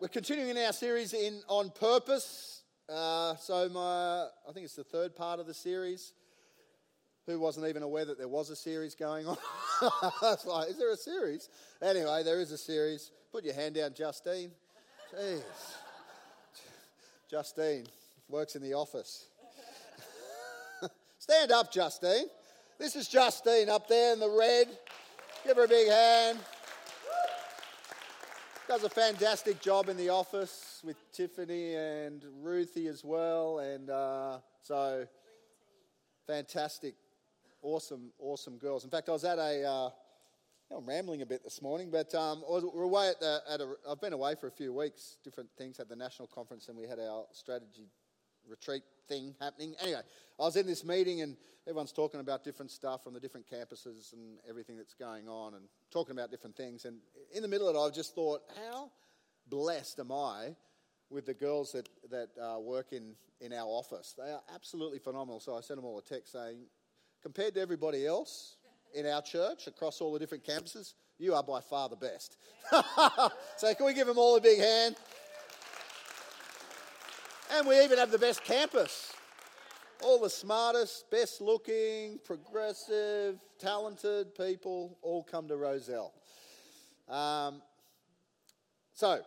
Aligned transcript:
We're 0.00 0.06
continuing 0.06 0.50
in 0.50 0.58
our 0.58 0.72
series 0.72 1.12
in 1.12 1.40
on 1.48 1.70
purpose. 1.70 2.62
Uh, 2.88 3.34
so 3.34 3.68
my, 3.68 4.26
I 4.48 4.52
think 4.52 4.64
it's 4.64 4.76
the 4.76 4.84
third 4.84 5.16
part 5.16 5.40
of 5.40 5.48
the 5.48 5.54
series. 5.54 6.12
Who 7.26 7.40
wasn't 7.40 7.66
even 7.66 7.82
aware 7.82 8.04
that 8.04 8.16
there 8.16 8.28
was 8.28 8.48
a 8.50 8.54
series 8.54 8.94
going 8.94 9.26
on? 9.26 9.36
That's 10.22 10.46
like, 10.46 10.70
is 10.70 10.78
there 10.78 10.92
a 10.92 10.96
series? 10.96 11.48
Anyway, 11.82 12.22
there 12.22 12.40
is 12.40 12.52
a 12.52 12.58
series. 12.58 13.10
Put 13.32 13.44
your 13.44 13.54
hand 13.54 13.74
down, 13.74 13.92
Justine. 13.92 14.52
Jeez, 15.12 15.42
Justine 17.28 17.84
works 18.28 18.54
in 18.54 18.62
the 18.62 18.74
office. 18.74 19.26
Stand 21.18 21.50
up, 21.50 21.72
Justine. 21.72 22.26
This 22.78 22.94
is 22.94 23.08
Justine 23.08 23.68
up 23.68 23.88
there 23.88 24.12
in 24.12 24.20
the 24.20 24.30
red. 24.30 24.68
Give 25.44 25.56
her 25.56 25.64
a 25.64 25.68
big 25.68 25.88
hand 25.88 26.38
does 28.68 28.84
a 28.84 28.90
fantastic 28.90 29.62
job 29.62 29.88
in 29.88 29.96
the 29.96 30.10
office 30.10 30.82
with 30.84 30.96
Tiffany 31.10 31.74
and 31.74 32.22
Ruthie 32.42 32.86
as 32.86 33.02
well. 33.02 33.60
And 33.60 33.88
uh, 33.88 34.40
so, 34.60 35.06
fantastic, 36.26 36.94
awesome, 37.62 38.10
awesome 38.18 38.58
girls. 38.58 38.84
In 38.84 38.90
fact, 38.90 39.08
I 39.08 39.12
was 39.12 39.24
at 39.24 39.38
a. 39.38 39.64
Uh, 39.64 39.90
I'm 40.76 40.84
rambling 40.84 41.22
a 41.22 41.26
bit 41.26 41.42
this 41.42 41.62
morning, 41.62 41.88
but 41.90 42.14
um, 42.14 42.44
we're 42.46 42.82
away 42.82 43.08
at, 43.08 43.18
the, 43.20 43.40
at 43.50 43.60
a. 43.62 43.72
I've 43.88 44.02
been 44.02 44.12
away 44.12 44.34
for 44.34 44.48
a 44.48 44.52
few 44.52 44.74
weeks, 44.74 45.16
different 45.24 45.48
things. 45.56 45.80
at 45.80 45.88
the 45.88 45.96
national 45.96 46.28
conference, 46.28 46.68
and 46.68 46.76
we 46.76 46.86
had 46.86 46.98
our 46.98 47.24
strategy 47.32 47.88
retreat 48.48 48.82
thing 49.08 49.34
happening. 49.40 49.74
Anyway, 49.82 50.00
I 50.38 50.42
was 50.42 50.56
in 50.56 50.66
this 50.66 50.84
meeting 50.84 51.22
and 51.22 51.36
everyone's 51.66 51.92
talking 51.92 52.20
about 52.20 52.44
different 52.44 52.70
stuff 52.70 53.04
from 53.04 53.14
the 53.14 53.20
different 53.20 53.46
campuses 53.50 54.12
and 54.12 54.38
everything 54.48 54.76
that's 54.76 54.94
going 54.94 55.28
on 55.28 55.54
and 55.54 55.64
talking 55.90 56.12
about 56.12 56.30
different 56.30 56.56
things. 56.56 56.84
And 56.84 56.98
in 57.34 57.42
the 57.42 57.48
middle 57.48 57.68
of 57.68 57.76
it, 57.76 57.78
I 57.78 57.90
just 57.94 58.14
thought, 58.14 58.40
how 58.56 58.90
blessed 59.48 60.00
am 60.00 60.12
I 60.12 60.54
with 61.10 61.26
the 61.26 61.34
girls 61.34 61.72
that, 61.72 61.88
that 62.10 62.28
uh, 62.40 62.58
work 62.60 62.92
in, 62.92 63.14
in 63.40 63.52
our 63.52 63.66
office? 63.66 64.14
They 64.16 64.30
are 64.30 64.42
absolutely 64.54 64.98
phenomenal. 64.98 65.40
So 65.40 65.56
I 65.56 65.60
sent 65.60 65.78
them 65.78 65.84
all 65.84 65.98
a 65.98 66.02
text 66.02 66.32
saying, 66.32 66.58
compared 67.22 67.54
to 67.54 67.60
everybody 67.60 68.06
else 68.06 68.56
in 68.94 69.06
our 69.06 69.22
church 69.22 69.66
across 69.66 70.00
all 70.00 70.12
the 70.12 70.18
different 70.18 70.44
campuses, 70.44 70.94
you 71.18 71.34
are 71.34 71.42
by 71.42 71.60
far 71.60 71.88
the 71.88 71.96
best. 71.96 72.36
so 73.56 73.74
can 73.74 73.86
we 73.86 73.92
give 73.92 74.06
them 74.06 74.18
all 74.18 74.36
a 74.36 74.40
big 74.40 74.58
hand? 74.58 74.96
And 77.50 77.66
we 77.66 77.82
even 77.82 77.96
have 77.96 78.10
the 78.10 78.18
best 78.18 78.44
campus. 78.44 79.12
All 80.02 80.20
the 80.20 80.28
smartest, 80.28 81.10
best 81.10 81.40
looking, 81.40 82.18
progressive, 82.22 83.38
talented 83.58 84.34
people 84.34 84.98
all 85.00 85.22
come 85.22 85.48
to 85.48 85.56
Rozelle. 85.56 86.12
Um, 87.08 87.62
so, 88.92 89.22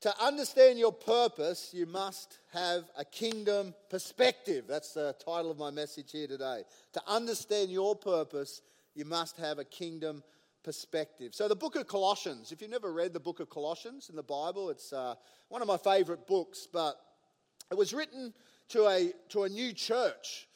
to 0.00 0.20
understand 0.20 0.80
your 0.80 0.92
purpose, 0.92 1.70
you 1.72 1.86
must 1.86 2.40
have 2.52 2.82
a 2.98 3.04
kingdom 3.04 3.74
perspective. 3.88 4.64
That's 4.68 4.92
the 4.92 5.14
title 5.24 5.52
of 5.52 5.58
my 5.58 5.70
message 5.70 6.10
here 6.10 6.26
today. 6.26 6.64
To 6.94 7.02
understand 7.06 7.70
your 7.70 7.94
purpose, 7.94 8.60
you 8.96 9.04
must 9.04 9.36
have 9.36 9.60
a 9.60 9.64
kingdom 9.64 10.24
perspective. 10.64 11.32
So, 11.32 11.46
the 11.46 11.54
book 11.54 11.76
of 11.76 11.86
Colossians, 11.86 12.50
if 12.50 12.60
you've 12.60 12.70
never 12.72 12.92
read 12.92 13.12
the 13.12 13.20
book 13.20 13.38
of 13.38 13.48
Colossians 13.48 14.10
in 14.10 14.16
the 14.16 14.22
Bible, 14.24 14.68
it's 14.68 14.92
uh, 14.92 15.14
one 15.48 15.62
of 15.62 15.68
my 15.68 15.76
favorite 15.76 16.26
books, 16.26 16.66
but 16.70 16.96
it 17.72 17.78
was 17.78 17.94
written 17.94 18.34
to 18.68 18.86
a, 18.86 19.12
to 19.30 19.44
a 19.44 19.48
new 19.48 19.72
church. 19.72 20.46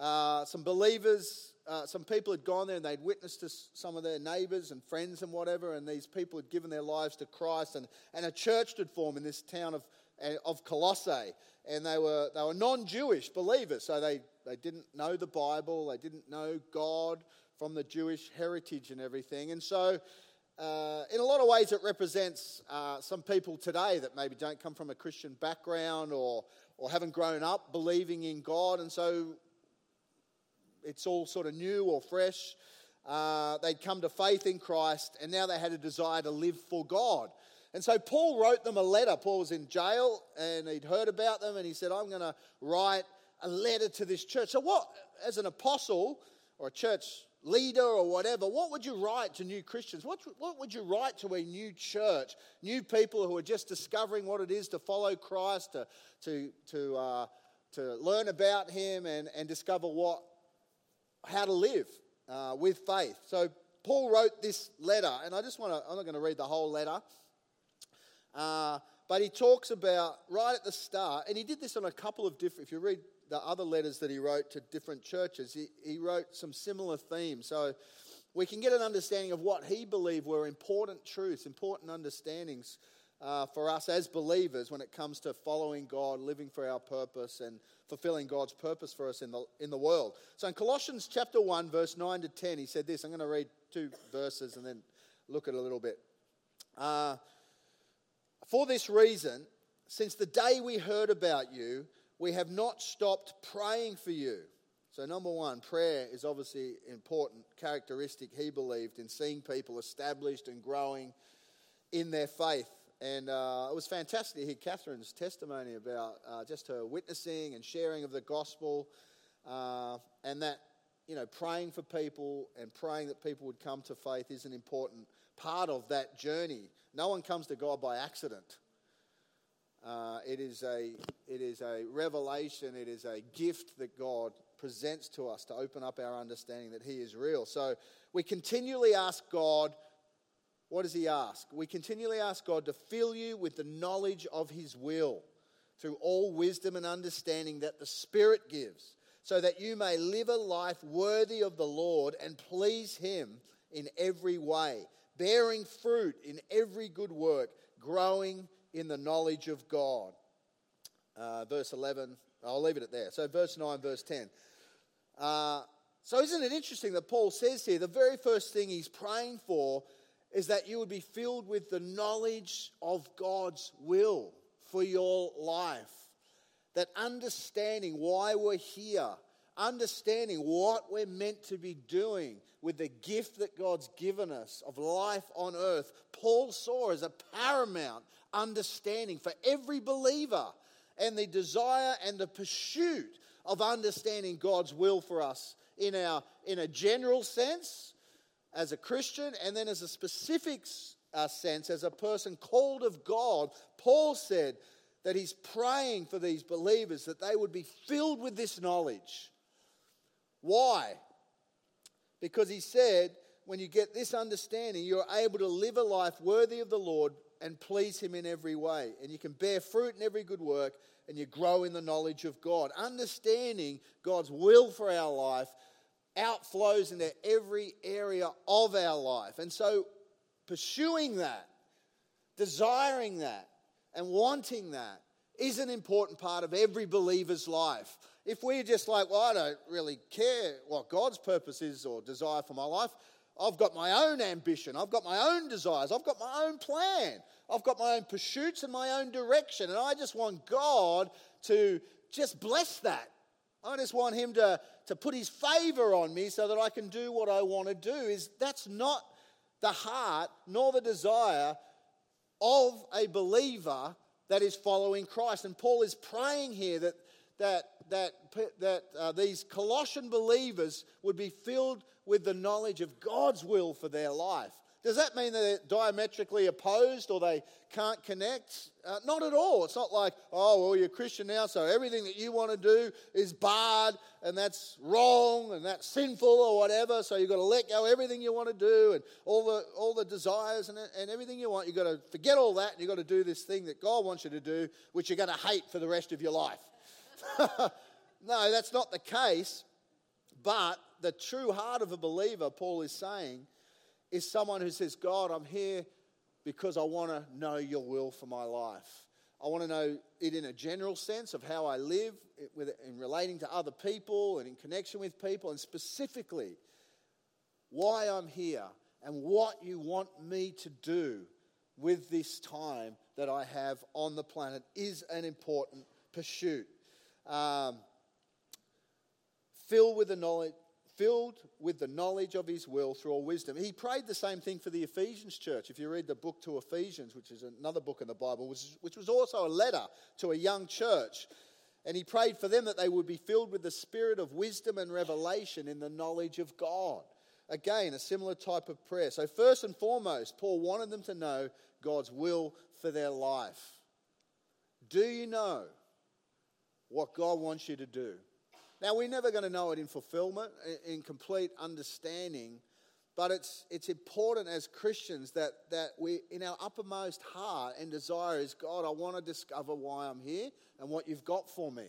Uh, 0.00 0.42
some 0.46 0.62
believers, 0.62 1.52
uh, 1.68 1.84
some 1.84 2.02
people 2.02 2.32
had 2.32 2.44
gone 2.44 2.66
there 2.66 2.76
and 2.76 2.84
they'd 2.84 3.02
witnessed 3.02 3.40
to 3.40 3.50
some 3.74 3.94
of 3.94 4.02
their 4.02 4.18
neighbors 4.18 4.70
and 4.70 4.82
friends 4.82 5.20
and 5.20 5.30
whatever, 5.30 5.74
and 5.74 5.86
these 5.86 6.06
people 6.06 6.38
had 6.38 6.48
given 6.48 6.70
their 6.70 6.80
lives 6.80 7.14
to 7.16 7.26
Christ, 7.26 7.76
and, 7.76 7.86
and 8.14 8.24
a 8.24 8.30
church 8.30 8.78
had 8.78 8.90
formed 8.90 9.18
in 9.18 9.22
this 9.22 9.42
town 9.42 9.74
of, 9.74 9.86
eh, 10.22 10.36
of 10.46 10.64
Colossae. 10.64 11.32
And 11.70 11.84
they 11.84 11.98
were, 11.98 12.30
they 12.34 12.42
were 12.42 12.54
non 12.54 12.86
Jewish 12.86 13.28
believers, 13.28 13.84
so 13.84 14.00
they, 14.00 14.22
they 14.46 14.56
didn't 14.56 14.86
know 14.94 15.18
the 15.18 15.26
Bible, 15.26 15.88
they 15.88 15.98
didn't 15.98 16.30
know 16.30 16.58
God 16.72 17.22
from 17.58 17.74
the 17.74 17.84
Jewish 17.84 18.30
heritage 18.34 18.90
and 18.90 18.98
everything. 18.98 19.52
And 19.52 19.62
so 19.62 20.00
uh, 20.58 21.04
in 21.12 21.20
a 21.20 21.24
lot 21.24 21.40
of 21.40 21.48
ways, 21.48 21.72
it 21.72 21.80
represents 21.82 22.62
uh, 22.68 23.00
some 23.00 23.22
people 23.22 23.56
today 23.56 23.98
that 23.98 24.14
maybe 24.14 24.34
don't 24.34 24.62
come 24.62 24.74
from 24.74 24.90
a 24.90 24.94
Christian 24.94 25.36
background 25.40 26.12
or, 26.12 26.44
or 26.82 26.90
haven't 26.90 27.12
grown 27.12 27.44
up 27.44 27.70
believing 27.70 28.24
in 28.24 28.40
God, 28.40 28.80
and 28.80 28.90
so 28.90 29.36
it's 30.82 31.06
all 31.06 31.26
sort 31.26 31.46
of 31.46 31.54
new 31.54 31.84
or 31.84 32.00
fresh. 32.00 32.56
Uh, 33.06 33.56
they'd 33.58 33.80
come 33.80 34.00
to 34.00 34.08
faith 34.08 34.48
in 34.48 34.58
Christ, 34.58 35.16
and 35.22 35.30
now 35.30 35.46
they 35.46 35.60
had 35.60 35.70
a 35.70 35.78
desire 35.78 36.22
to 36.22 36.30
live 36.32 36.56
for 36.68 36.84
God. 36.84 37.30
And 37.72 37.84
so 37.84 38.00
Paul 38.00 38.42
wrote 38.42 38.64
them 38.64 38.78
a 38.78 38.82
letter. 38.82 39.16
Paul 39.16 39.38
was 39.38 39.52
in 39.52 39.68
jail, 39.68 40.24
and 40.36 40.66
he'd 40.66 40.82
heard 40.82 41.06
about 41.06 41.40
them, 41.40 41.56
and 41.56 41.64
he 41.64 41.72
said, 41.72 41.92
I'm 41.92 42.08
going 42.08 42.20
to 42.20 42.34
write 42.60 43.04
a 43.42 43.48
letter 43.48 43.88
to 43.88 44.04
this 44.04 44.24
church. 44.24 44.48
So, 44.48 44.58
what, 44.58 44.88
as 45.24 45.38
an 45.38 45.46
apostle 45.46 46.18
or 46.58 46.66
a 46.66 46.72
church 46.72 47.04
leader 47.42 47.82
or 47.82 48.08
whatever, 48.08 48.46
what 48.46 48.70
would 48.70 48.84
you 48.84 49.04
write 49.04 49.34
to 49.34 49.44
new 49.44 49.62
Christians? 49.62 50.04
What, 50.04 50.20
what 50.38 50.58
would 50.58 50.72
you 50.72 50.82
write 50.82 51.18
to 51.18 51.34
a 51.34 51.40
new 51.40 51.72
church, 51.72 52.34
new 52.62 52.82
people 52.82 53.26
who 53.26 53.36
are 53.36 53.42
just 53.42 53.68
discovering 53.68 54.26
what 54.26 54.40
it 54.40 54.50
is 54.50 54.68
to 54.68 54.78
follow 54.78 55.16
Christ, 55.16 55.72
to, 55.72 55.86
to, 56.22 56.52
to, 56.70 56.96
uh, 56.96 57.26
to 57.72 57.96
learn 57.96 58.28
about 58.28 58.70
Him 58.70 59.06
and, 59.06 59.28
and 59.36 59.48
discover 59.48 59.88
what, 59.88 60.22
how 61.26 61.44
to 61.44 61.52
live 61.52 61.88
uh, 62.28 62.54
with 62.58 62.80
faith? 62.86 63.16
So, 63.26 63.48
Paul 63.84 64.12
wrote 64.12 64.40
this 64.40 64.70
letter, 64.78 65.12
and 65.24 65.34
I 65.34 65.42
just 65.42 65.58
want 65.58 65.72
to, 65.72 65.82
I'm 65.90 65.96
not 65.96 66.04
going 66.04 66.14
to 66.14 66.20
read 66.20 66.36
the 66.36 66.44
whole 66.44 66.70
letter. 66.70 67.02
Uh, 68.32 68.78
but 69.08 69.20
he 69.20 69.28
talks 69.28 69.72
about 69.72 70.18
right 70.30 70.54
at 70.54 70.64
the 70.64 70.70
start, 70.70 71.24
and 71.28 71.36
he 71.36 71.42
did 71.42 71.60
this 71.60 71.76
on 71.76 71.84
a 71.84 71.90
couple 71.90 72.26
of 72.26 72.38
different, 72.38 72.68
if 72.68 72.72
you 72.72 72.78
read 72.78 73.00
the 73.32 73.38
other 73.38 73.62
letters 73.62 73.98
that 73.98 74.10
he 74.10 74.18
wrote 74.18 74.50
to 74.50 74.60
different 74.70 75.02
churches, 75.02 75.54
he, 75.54 75.68
he 75.90 75.98
wrote 75.98 76.26
some 76.32 76.52
similar 76.52 76.98
themes. 76.98 77.46
So 77.46 77.72
we 78.34 78.44
can 78.44 78.60
get 78.60 78.74
an 78.74 78.82
understanding 78.82 79.32
of 79.32 79.40
what 79.40 79.64
he 79.64 79.86
believed 79.86 80.26
were 80.26 80.46
important 80.46 81.02
truths, 81.06 81.46
important 81.46 81.90
understandings 81.90 82.76
uh, 83.22 83.46
for 83.46 83.70
us 83.70 83.88
as 83.88 84.06
believers 84.06 84.70
when 84.70 84.82
it 84.82 84.92
comes 84.92 85.18
to 85.20 85.32
following 85.32 85.86
God, 85.86 86.20
living 86.20 86.50
for 86.50 86.68
our 86.68 86.78
purpose, 86.78 87.40
and 87.40 87.58
fulfilling 87.88 88.26
God's 88.26 88.52
purpose 88.52 88.92
for 88.92 89.08
us 89.08 89.22
in 89.22 89.30
the, 89.30 89.46
in 89.60 89.70
the 89.70 89.78
world. 89.78 90.12
So 90.36 90.46
in 90.46 90.52
Colossians 90.52 91.08
chapter 91.10 91.40
1, 91.40 91.70
verse 91.70 91.96
9 91.96 92.20
to 92.20 92.28
10, 92.28 92.58
he 92.58 92.66
said 92.66 92.86
this. 92.86 93.02
I'm 93.02 93.10
going 93.12 93.20
to 93.20 93.26
read 93.26 93.46
two 93.72 93.88
verses 94.12 94.58
and 94.58 94.66
then 94.66 94.82
look 95.30 95.48
at 95.48 95.54
a 95.54 95.60
little 95.60 95.80
bit. 95.80 95.98
Uh, 96.76 97.16
for 98.46 98.66
this 98.66 98.90
reason, 98.90 99.46
since 99.88 100.16
the 100.16 100.26
day 100.26 100.60
we 100.62 100.76
heard 100.76 101.08
about 101.08 101.50
you, 101.50 101.86
we 102.22 102.30
have 102.30 102.52
not 102.52 102.80
stopped 102.80 103.34
praying 103.52 103.96
for 103.96 104.12
you. 104.12 104.38
So, 104.92 105.04
number 105.06 105.30
one, 105.30 105.60
prayer 105.60 106.06
is 106.12 106.24
obviously 106.24 106.74
an 106.86 106.94
important 106.94 107.42
characteristic 107.60 108.30
he 108.32 108.48
believed 108.48 109.00
in 109.00 109.08
seeing 109.08 109.40
people 109.40 109.80
established 109.80 110.46
and 110.46 110.62
growing 110.62 111.12
in 111.90 112.12
their 112.12 112.28
faith. 112.28 112.68
And 113.00 113.28
uh, 113.28 113.66
it 113.72 113.74
was 113.74 113.88
fantastic 113.88 114.40
to 114.40 114.46
hear 114.46 114.54
Catherine's 114.54 115.12
testimony 115.12 115.74
about 115.74 116.18
uh, 116.30 116.44
just 116.44 116.68
her 116.68 116.86
witnessing 116.86 117.56
and 117.56 117.64
sharing 117.64 118.04
of 118.04 118.12
the 118.12 118.20
gospel, 118.20 118.86
uh, 119.44 119.98
and 120.22 120.40
that, 120.42 120.58
you 121.08 121.16
know, 121.16 121.26
praying 121.26 121.72
for 121.72 121.82
people 121.82 122.50
and 122.60 122.72
praying 122.72 123.08
that 123.08 123.20
people 123.20 123.48
would 123.48 123.58
come 123.58 123.82
to 123.82 123.96
faith 123.96 124.30
is 124.30 124.44
an 124.44 124.52
important 124.52 125.08
part 125.36 125.68
of 125.68 125.88
that 125.88 126.20
journey. 126.20 126.70
No 126.94 127.08
one 127.08 127.22
comes 127.22 127.48
to 127.48 127.56
God 127.56 127.82
by 127.82 127.96
accident. 127.96 128.58
Uh, 129.84 130.18
it, 130.26 130.38
is 130.38 130.62
a, 130.62 130.92
it 131.26 131.40
is 131.40 131.60
a 131.60 131.84
revelation, 131.90 132.76
it 132.76 132.86
is 132.86 133.04
a 133.04 133.20
gift 133.34 133.78
that 133.78 133.98
God 133.98 134.32
presents 134.56 135.08
to 135.08 135.28
us 135.28 135.44
to 135.46 135.54
open 135.54 135.82
up 135.82 135.98
our 135.98 136.20
understanding 136.20 136.70
that 136.70 136.84
He 136.84 136.98
is 136.98 137.16
real. 137.16 137.46
So 137.46 137.74
we 138.12 138.22
continually 138.22 138.94
ask 138.94 139.24
God, 139.30 139.72
what 140.68 140.82
does 140.82 140.92
He 140.92 141.08
ask? 141.08 141.48
We 141.52 141.66
continually 141.66 142.20
ask 142.20 142.46
God 142.46 142.64
to 142.66 142.72
fill 142.72 143.12
you 143.14 143.36
with 143.36 143.56
the 143.56 143.64
knowledge 143.64 144.24
of 144.32 144.50
His 144.50 144.76
will 144.76 145.22
through 145.80 145.96
all 146.00 146.32
wisdom 146.32 146.76
and 146.76 146.86
understanding 146.86 147.60
that 147.60 147.80
the 147.80 147.86
Spirit 147.86 148.42
gives, 148.48 148.94
so 149.24 149.40
that 149.40 149.60
you 149.60 149.74
may 149.74 149.96
live 149.96 150.28
a 150.28 150.36
life 150.36 150.82
worthy 150.84 151.42
of 151.42 151.56
the 151.56 151.66
Lord 151.66 152.14
and 152.22 152.38
please 152.38 152.96
Him 152.96 153.30
in 153.72 153.88
every 153.98 154.38
way, 154.38 154.82
bearing 155.18 155.64
fruit 155.82 156.14
in 156.24 156.38
every 156.52 156.88
good 156.88 157.10
work, 157.10 157.50
growing 157.80 158.46
in 158.72 158.88
the 158.88 158.96
knowledge 158.96 159.48
of 159.48 159.68
God. 159.68 160.12
Uh, 161.16 161.44
verse 161.44 161.72
11, 161.72 162.16
I'll 162.44 162.62
leave 162.62 162.76
it 162.76 162.82
at 162.82 162.92
there. 162.92 163.10
So, 163.10 163.28
verse 163.28 163.58
9, 163.58 163.80
verse 163.80 164.02
10. 164.02 164.30
Uh, 165.18 165.62
so, 166.02 166.20
isn't 166.20 166.42
it 166.42 166.52
interesting 166.52 166.92
that 166.94 167.08
Paul 167.08 167.30
says 167.30 167.64
here 167.64 167.78
the 167.78 167.86
very 167.86 168.16
first 168.16 168.52
thing 168.52 168.68
he's 168.68 168.88
praying 168.88 169.40
for 169.46 169.82
is 170.32 170.46
that 170.46 170.66
you 170.66 170.78
would 170.78 170.88
be 170.88 171.00
filled 171.00 171.46
with 171.46 171.70
the 171.70 171.80
knowledge 171.80 172.72
of 172.80 173.08
God's 173.16 173.72
will 173.80 174.32
for 174.70 174.82
your 174.82 175.30
life? 175.38 175.92
That 176.74 176.88
understanding 176.96 177.98
why 177.98 178.34
we're 178.34 178.56
here, 178.56 179.10
understanding 179.56 180.38
what 180.38 180.90
we're 180.90 181.06
meant 181.06 181.42
to 181.48 181.58
be 181.58 181.74
doing 181.74 182.38
with 182.62 182.78
the 182.78 182.88
gift 182.88 183.38
that 183.40 183.58
God's 183.58 183.90
given 183.98 184.32
us 184.32 184.62
of 184.66 184.78
life 184.78 185.24
on 185.34 185.54
earth, 185.54 185.92
Paul 186.12 186.52
saw 186.52 186.90
as 186.90 187.02
a 187.02 187.12
paramount 187.34 188.04
understanding 188.32 189.18
for 189.18 189.32
every 189.46 189.80
believer 189.80 190.46
and 190.98 191.16
the 191.16 191.26
desire 191.26 191.94
and 192.06 192.18
the 192.18 192.26
pursuit 192.26 193.18
of 193.44 193.60
understanding 193.60 194.36
God's 194.36 194.72
will 194.72 195.00
for 195.00 195.22
us 195.22 195.56
in, 195.78 195.94
our, 195.94 196.22
in 196.46 196.60
a 196.60 196.68
general 196.68 197.22
sense 197.22 197.94
as 198.54 198.72
a 198.72 198.76
Christian 198.76 199.32
and 199.44 199.56
then 199.56 199.68
as 199.68 199.82
a 199.82 199.88
specific 199.88 200.66
uh, 201.14 201.28
sense 201.28 201.70
as 201.70 201.84
a 201.84 201.90
person 201.90 202.36
called 202.36 202.82
of 202.82 203.04
God. 203.04 203.50
Paul 203.78 204.14
said 204.14 204.56
that 205.04 205.16
he's 205.16 205.32
praying 205.32 206.06
for 206.06 206.18
these 206.18 206.42
believers 206.42 207.04
that 207.06 207.20
they 207.20 207.34
would 207.34 207.52
be 207.52 207.66
filled 207.86 208.20
with 208.20 208.36
this 208.36 208.60
knowledge. 208.60 209.30
Why? 210.40 210.94
Because 212.20 212.48
he 212.48 212.60
said, 212.60 213.10
when 213.44 213.58
you 213.58 213.68
get 213.68 213.92
this 213.92 214.14
understanding, 214.14 214.84
you're 214.84 215.04
able 215.16 215.38
to 215.38 215.48
live 215.48 215.76
a 215.76 215.82
life 215.82 216.20
worthy 216.20 216.60
of 216.60 216.70
the 216.70 216.78
Lord 216.78 217.12
and 217.42 217.58
please 217.60 217.98
Him 217.98 218.14
in 218.14 218.26
every 218.26 218.56
way. 218.56 218.92
And 219.02 219.10
you 219.10 219.18
can 219.18 219.32
bear 219.32 219.60
fruit 219.60 219.94
in 219.96 220.02
every 220.02 220.24
good 220.24 220.40
work 220.40 220.74
and 221.08 221.18
you 221.18 221.26
grow 221.26 221.64
in 221.64 221.72
the 221.72 221.80
knowledge 221.80 222.24
of 222.24 222.40
God. 222.40 222.70
Understanding 222.76 223.80
God's 224.02 224.30
will 224.30 224.70
for 224.70 224.90
our 224.90 225.10
life 225.10 225.48
outflows 226.16 226.92
into 226.92 227.10
every 227.24 227.72
area 227.82 228.30
of 228.46 228.74
our 228.74 228.96
life. 228.96 229.38
And 229.38 229.52
so, 229.52 229.86
pursuing 230.46 231.16
that, 231.16 231.48
desiring 232.36 233.18
that, 233.18 233.48
and 233.94 234.08
wanting 234.08 234.70
that 234.72 235.02
is 235.38 235.58
an 235.58 235.70
important 235.70 236.18
part 236.18 236.44
of 236.44 236.54
every 236.54 236.86
believer's 236.86 237.48
life. 237.48 237.96
If 238.24 238.42
we're 238.42 238.62
just 238.62 238.88
like, 238.88 239.10
well, 239.10 239.20
I 239.20 239.34
don't 239.34 239.58
really 239.70 239.98
care 240.10 240.54
what 240.68 240.88
God's 240.88 241.18
purpose 241.18 241.62
is 241.62 241.84
or 241.84 242.00
desire 242.02 242.42
for 242.42 242.54
my 242.54 242.64
life, 242.64 242.90
I've 243.40 243.56
got 243.56 243.74
my 243.74 243.92
own 243.92 244.20
ambition. 244.20 244.76
I've 244.76 244.90
got 244.90 245.04
my 245.04 245.18
own 245.18 245.48
desires. 245.48 245.90
I've 245.90 246.04
got 246.04 246.20
my 246.20 246.44
own 246.44 246.58
plan. 246.58 247.18
I've 247.52 247.64
got 247.64 247.78
my 247.78 247.94
own 247.94 248.04
pursuits 248.04 248.62
and 248.62 248.72
my 248.72 248.90
own 248.92 249.10
direction. 249.10 249.70
And 249.70 249.78
I 249.78 249.94
just 249.94 250.14
want 250.14 250.46
God 250.46 251.10
to 251.44 251.80
just 252.10 252.40
bless 252.40 252.80
that. 252.80 253.08
I 253.64 253.76
just 253.76 253.94
want 253.94 254.14
Him 254.14 254.34
to, 254.34 254.60
to 254.86 254.96
put 254.96 255.14
His 255.14 255.28
favor 255.28 255.94
on 255.94 256.12
me 256.14 256.28
so 256.28 256.48
that 256.48 256.58
I 256.58 256.68
can 256.68 256.88
do 256.88 257.12
what 257.12 257.28
I 257.28 257.42
want 257.42 257.68
to 257.68 257.74
do. 257.74 257.94
Is 257.94 258.30
that's 258.38 258.68
not 258.68 259.02
the 259.60 259.68
heart 259.68 260.30
nor 260.46 260.72
the 260.72 260.80
desire 260.80 261.56
of 262.40 262.84
a 262.94 263.06
believer 263.06 263.94
that 264.28 264.42
is 264.42 264.56
following 264.56 265.06
Christ. 265.06 265.44
And 265.44 265.56
Paul 265.56 265.82
is 265.82 265.94
praying 265.94 266.52
here 266.52 266.80
that 266.80 266.94
that 267.38 267.64
that 267.92 268.12
that 268.60 268.82
uh, 268.98 269.12
these 269.12 269.44
Colossian 269.44 270.10
believers 270.10 270.84
would 271.02 271.16
be 271.16 271.28
filled 271.28 271.84
with 272.06 272.24
the 272.24 272.34
knowledge 272.34 272.80
of 272.80 272.98
God's 273.00 273.44
will 273.44 273.74
for 273.74 273.88
their 273.88 274.10
life. 274.10 274.52
Does 274.82 274.96
that 274.96 275.14
mean 275.14 275.32
they're 275.32 275.60
diametrically 275.68 276.48
opposed 276.48 277.12
or 277.12 277.20
they 277.20 277.44
can't 277.70 278.02
connect? 278.02 278.70
Uh, 278.84 278.98
not 279.06 279.22
at 279.22 279.32
all. 279.32 279.64
It's 279.64 279.76
not 279.76 279.92
like, 279.92 280.12
oh, 280.32 280.66
well, 280.66 280.76
you're 280.76 280.88
Christian 280.88 281.28
now, 281.28 281.46
so 281.46 281.64
everything 281.64 282.02
that 282.02 282.16
you 282.16 282.32
want 282.32 282.50
to 282.50 282.56
do 282.56 282.90
is 283.14 283.32
barred 283.32 283.94
and 284.24 284.36
that's 284.36 284.78
wrong 284.82 285.52
and 285.52 285.64
that's 285.64 285.86
sinful 285.86 286.28
or 286.28 286.58
whatever. 286.58 287.04
So 287.04 287.14
you've 287.14 287.28
got 287.28 287.36
to 287.36 287.42
let 287.42 287.68
go 287.68 287.84
everything 287.84 288.20
you 288.20 288.32
want 288.32 288.48
to 288.48 288.54
do 288.54 288.94
and 288.94 289.04
all 289.24 289.46
the, 289.46 289.64
all 289.76 289.94
the 289.94 290.04
desires 290.04 290.68
and, 290.68 290.78
and 290.98 291.08
everything 291.08 291.38
you 291.38 291.48
want. 291.48 291.68
You've 291.68 291.76
got 291.76 291.84
to 291.84 292.00
forget 292.10 292.36
all 292.36 292.54
that 292.54 292.72
and 292.72 292.80
you've 292.80 292.88
got 292.88 292.98
to 292.98 293.04
do 293.04 293.22
this 293.22 293.42
thing 293.42 293.64
that 293.66 293.80
God 293.80 294.04
wants 294.04 294.24
you 294.24 294.30
to 294.30 294.40
do, 294.40 294.68
which 294.94 295.10
you're 295.10 295.16
going 295.16 295.28
to 295.28 295.46
hate 295.46 295.62
for 295.70 295.78
the 295.78 295.88
rest 295.88 296.10
of 296.10 296.20
your 296.20 296.32
life. 296.32 296.58
no, 297.38 298.50
that's 298.50 298.72
not 298.72 298.90
the 298.90 298.98
case. 298.98 299.64
But 300.42 300.76
the 301.00 301.12
true 301.12 301.52
heart 301.52 301.82
of 301.82 301.92
a 301.92 301.96
believer, 301.96 302.50
Paul 302.50 302.82
is 302.82 302.92
saying, 302.92 303.46
is 304.10 304.30
someone 304.30 304.60
who 304.60 304.70
says, 304.70 304.96
God, 304.96 305.30
I'm 305.30 305.44
here 305.44 305.84
because 306.44 306.76
I 306.76 306.82
want 306.82 307.10
to 307.10 307.24
know 307.36 307.56
your 307.56 307.84
will 307.84 308.10
for 308.10 308.26
my 308.26 308.44
life. 308.44 309.04
I 309.42 309.48
want 309.48 309.62
to 309.62 309.68
know 309.68 309.98
it 310.20 310.34
in 310.34 310.44
a 310.44 310.52
general 310.52 310.94
sense 310.94 311.34
of 311.34 311.42
how 311.42 311.66
I 311.66 311.76
live 311.76 312.14
in 312.56 312.98
relating 312.98 313.38
to 313.40 313.52
other 313.52 313.70
people 313.70 314.38
and 314.38 314.48
in 314.48 314.54
connection 314.54 315.00
with 315.00 315.20
people, 315.20 315.50
and 315.50 315.58
specifically 315.58 316.56
why 317.70 318.06
I'm 318.06 318.28
here 318.28 318.66
and 319.02 319.22
what 319.22 319.56
you 319.62 319.80
want 319.80 320.08
me 320.22 320.52
to 320.62 320.70
do 320.82 321.22
with 321.76 322.08
this 322.10 322.38
time 322.38 322.96
that 323.16 323.28
I 323.28 323.44
have 323.44 323.78
on 323.94 324.14
the 324.14 324.22
planet 324.22 324.62
is 324.76 325.02
an 325.10 325.24
important 325.24 325.84
pursuit. 326.12 326.66
Um, 327.26 327.78
filled 329.68 329.96
with 329.96 330.08
the 330.08 330.16
knowledge, 330.16 330.54
filled 330.96 331.38
with 331.58 331.78
the 331.78 331.88
knowledge 331.88 332.34
of 332.34 332.46
his 332.46 332.68
will 332.68 332.94
through 332.94 333.12
all 333.12 333.24
wisdom. 333.24 333.56
He 333.56 333.72
prayed 333.72 334.06
the 334.06 334.14
same 334.14 334.40
thing 334.40 334.58
for 334.58 334.70
the 334.70 334.82
Ephesians 334.82 335.38
church. 335.38 335.70
If 335.70 335.78
you 335.78 335.88
read 335.88 336.06
the 336.06 336.14
book 336.14 336.42
to 336.42 336.58
Ephesians, 336.58 337.14
which 337.14 337.30
is 337.30 337.42
another 337.42 337.80
book 337.80 338.00
in 338.00 338.08
the 338.08 338.14
Bible, 338.14 338.48
which, 338.48 338.76
which 338.80 338.96
was 338.96 339.08
also 339.08 339.46
a 339.46 339.48
letter 339.48 339.82
to 340.18 340.32
a 340.32 340.36
young 340.36 340.66
church, 340.66 341.26
and 341.84 341.96
he 341.96 342.04
prayed 342.04 342.38
for 342.38 342.48
them 342.48 342.64
that 342.66 342.76
they 342.76 342.88
would 342.88 343.06
be 343.06 343.16
filled 343.16 343.50
with 343.50 343.62
the 343.62 343.70
spirit 343.70 344.18
of 344.18 344.32
wisdom 344.32 344.78
and 344.78 344.92
revelation 344.92 345.68
in 345.68 345.80
the 345.80 345.88
knowledge 345.88 346.38
of 346.38 346.56
God. 346.56 347.02
Again, 347.48 347.94
a 347.94 347.98
similar 347.98 348.34
type 348.34 348.68
of 348.68 348.84
prayer. 348.86 349.10
So, 349.10 349.26
first 349.26 349.64
and 349.64 349.76
foremost, 349.76 350.38
Paul 350.38 350.60
wanted 350.60 350.90
them 350.90 351.02
to 351.02 351.14
know 351.14 351.48
God's 351.82 352.10
will 352.10 352.54
for 352.80 352.90
their 352.90 353.10
life. 353.10 353.60
Do 354.88 355.00
you 355.00 355.26
know 355.26 355.64
what 356.92 357.14
God 357.14 357.40
wants 357.40 357.68
you 357.68 357.76
to 357.76 357.86
do? 357.86 358.14
Now, 358.80 358.96
we're 358.96 359.08
never 359.08 359.30
going 359.30 359.44
to 359.44 359.50
know 359.50 359.70
it 359.72 359.78
in 359.78 359.86
fulfillment, 359.86 360.50
in 360.86 361.02
complete 361.02 361.52
understanding, 361.58 362.58
but 363.16 363.30
it's, 363.30 363.64
it's 363.70 363.88
important 363.88 364.48
as 364.48 364.66
Christians 364.66 365.30
that, 365.32 365.50
that 365.70 365.90
we, 366.00 366.20
in 366.30 366.42
our 366.42 366.56
uppermost 366.60 367.22
heart 367.22 367.74
and 367.80 367.90
desire 367.90 368.40
is 368.40 368.54
God, 368.54 368.84
I 368.84 368.90
want 368.90 369.16
to 369.16 369.22
discover 369.22 369.74
why 369.74 370.08
I'm 370.08 370.20
here 370.20 370.50
and 370.80 370.88
what 370.90 371.06
you've 371.06 371.24
got 371.24 371.48
for 371.48 371.70
me. 371.70 371.86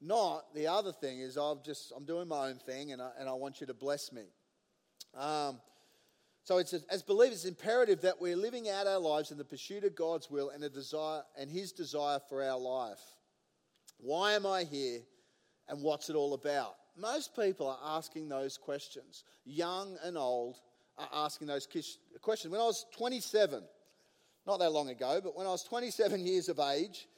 Not 0.00 0.52
the 0.54 0.66
other 0.66 0.90
thing 0.90 1.20
is 1.20 1.38
I've 1.38 1.62
just, 1.62 1.92
I'm 1.96 2.04
doing 2.04 2.26
my 2.26 2.48
own 2.48 2.56
thing 2.56 2.90
and 2.90 3.00
I, 3.00 3.10
and 3.20 3.28
I 3.28 3.34
want 3.34 3.60
you 3.60 3.68
to 3.68 3.74
bless 3.74 4.12
me. 4.12 4.22
Um, 5.16 5.60
so 6.42 6.58
it's 6.58 6.72
as 6.72 7.04
believers, 7.04 7.44
it's 7.44 7.44
imperative 7.44 8.00
that 8.00 8.20
we're 8.20 8.34
living 8.34 8.68
out 8.68 8.88
our 8.88 8.98
lives 8.98 9.30
in 9.30 9.38
the 9.38 9.44
pursuit 9.44 9.84
of 9.84 9.94
God's 9.94 10.28
will 10.28 10.50
and 10.50 10.64
a 10.64 10.68
desire 10.68 11.22
and 11.38 11.48
His 11.48 11.70
desire 11.70 12.18
for 12.28 12.42
our 12.42 12.58
life. 12.58 12.98
Why 14.02 14.32
am 14.32 14.46
I 14.46 14.64
here? 14.64 15.00
and 15.68 15.82
what's 15.82 16.10
it 16.10 16.16
all 16.16 16.34
about? 16.34 16.74
Most 16.96 17.34
people 17.34 17.66
are 17.66 17.96
asking 17.96 18.28
those 18.28 18.58
questions. 18.58 19.24
Young 19.44 19.96
and 20.04 20.18
old 20.18 20.58
are 20.98 21.08
asking 21.12 21.46
those 21.46 21.66
questions. 22.20 22.52
When 22.52 22.60
I 22.60 22.64
was 22.64 22.84
27, 22.96 23.62
not 24.46 24.58
that 24.58 24.70
long 24.70 24.90
ago, 24.90 25.20
but 25.22 25.36
when 25.36 25.46
I 25.46 25.50
was 25.50 25.64
27 25.64 26.20
years 26.26 26.48
of 26.48 26.58
age, 26.58 27.08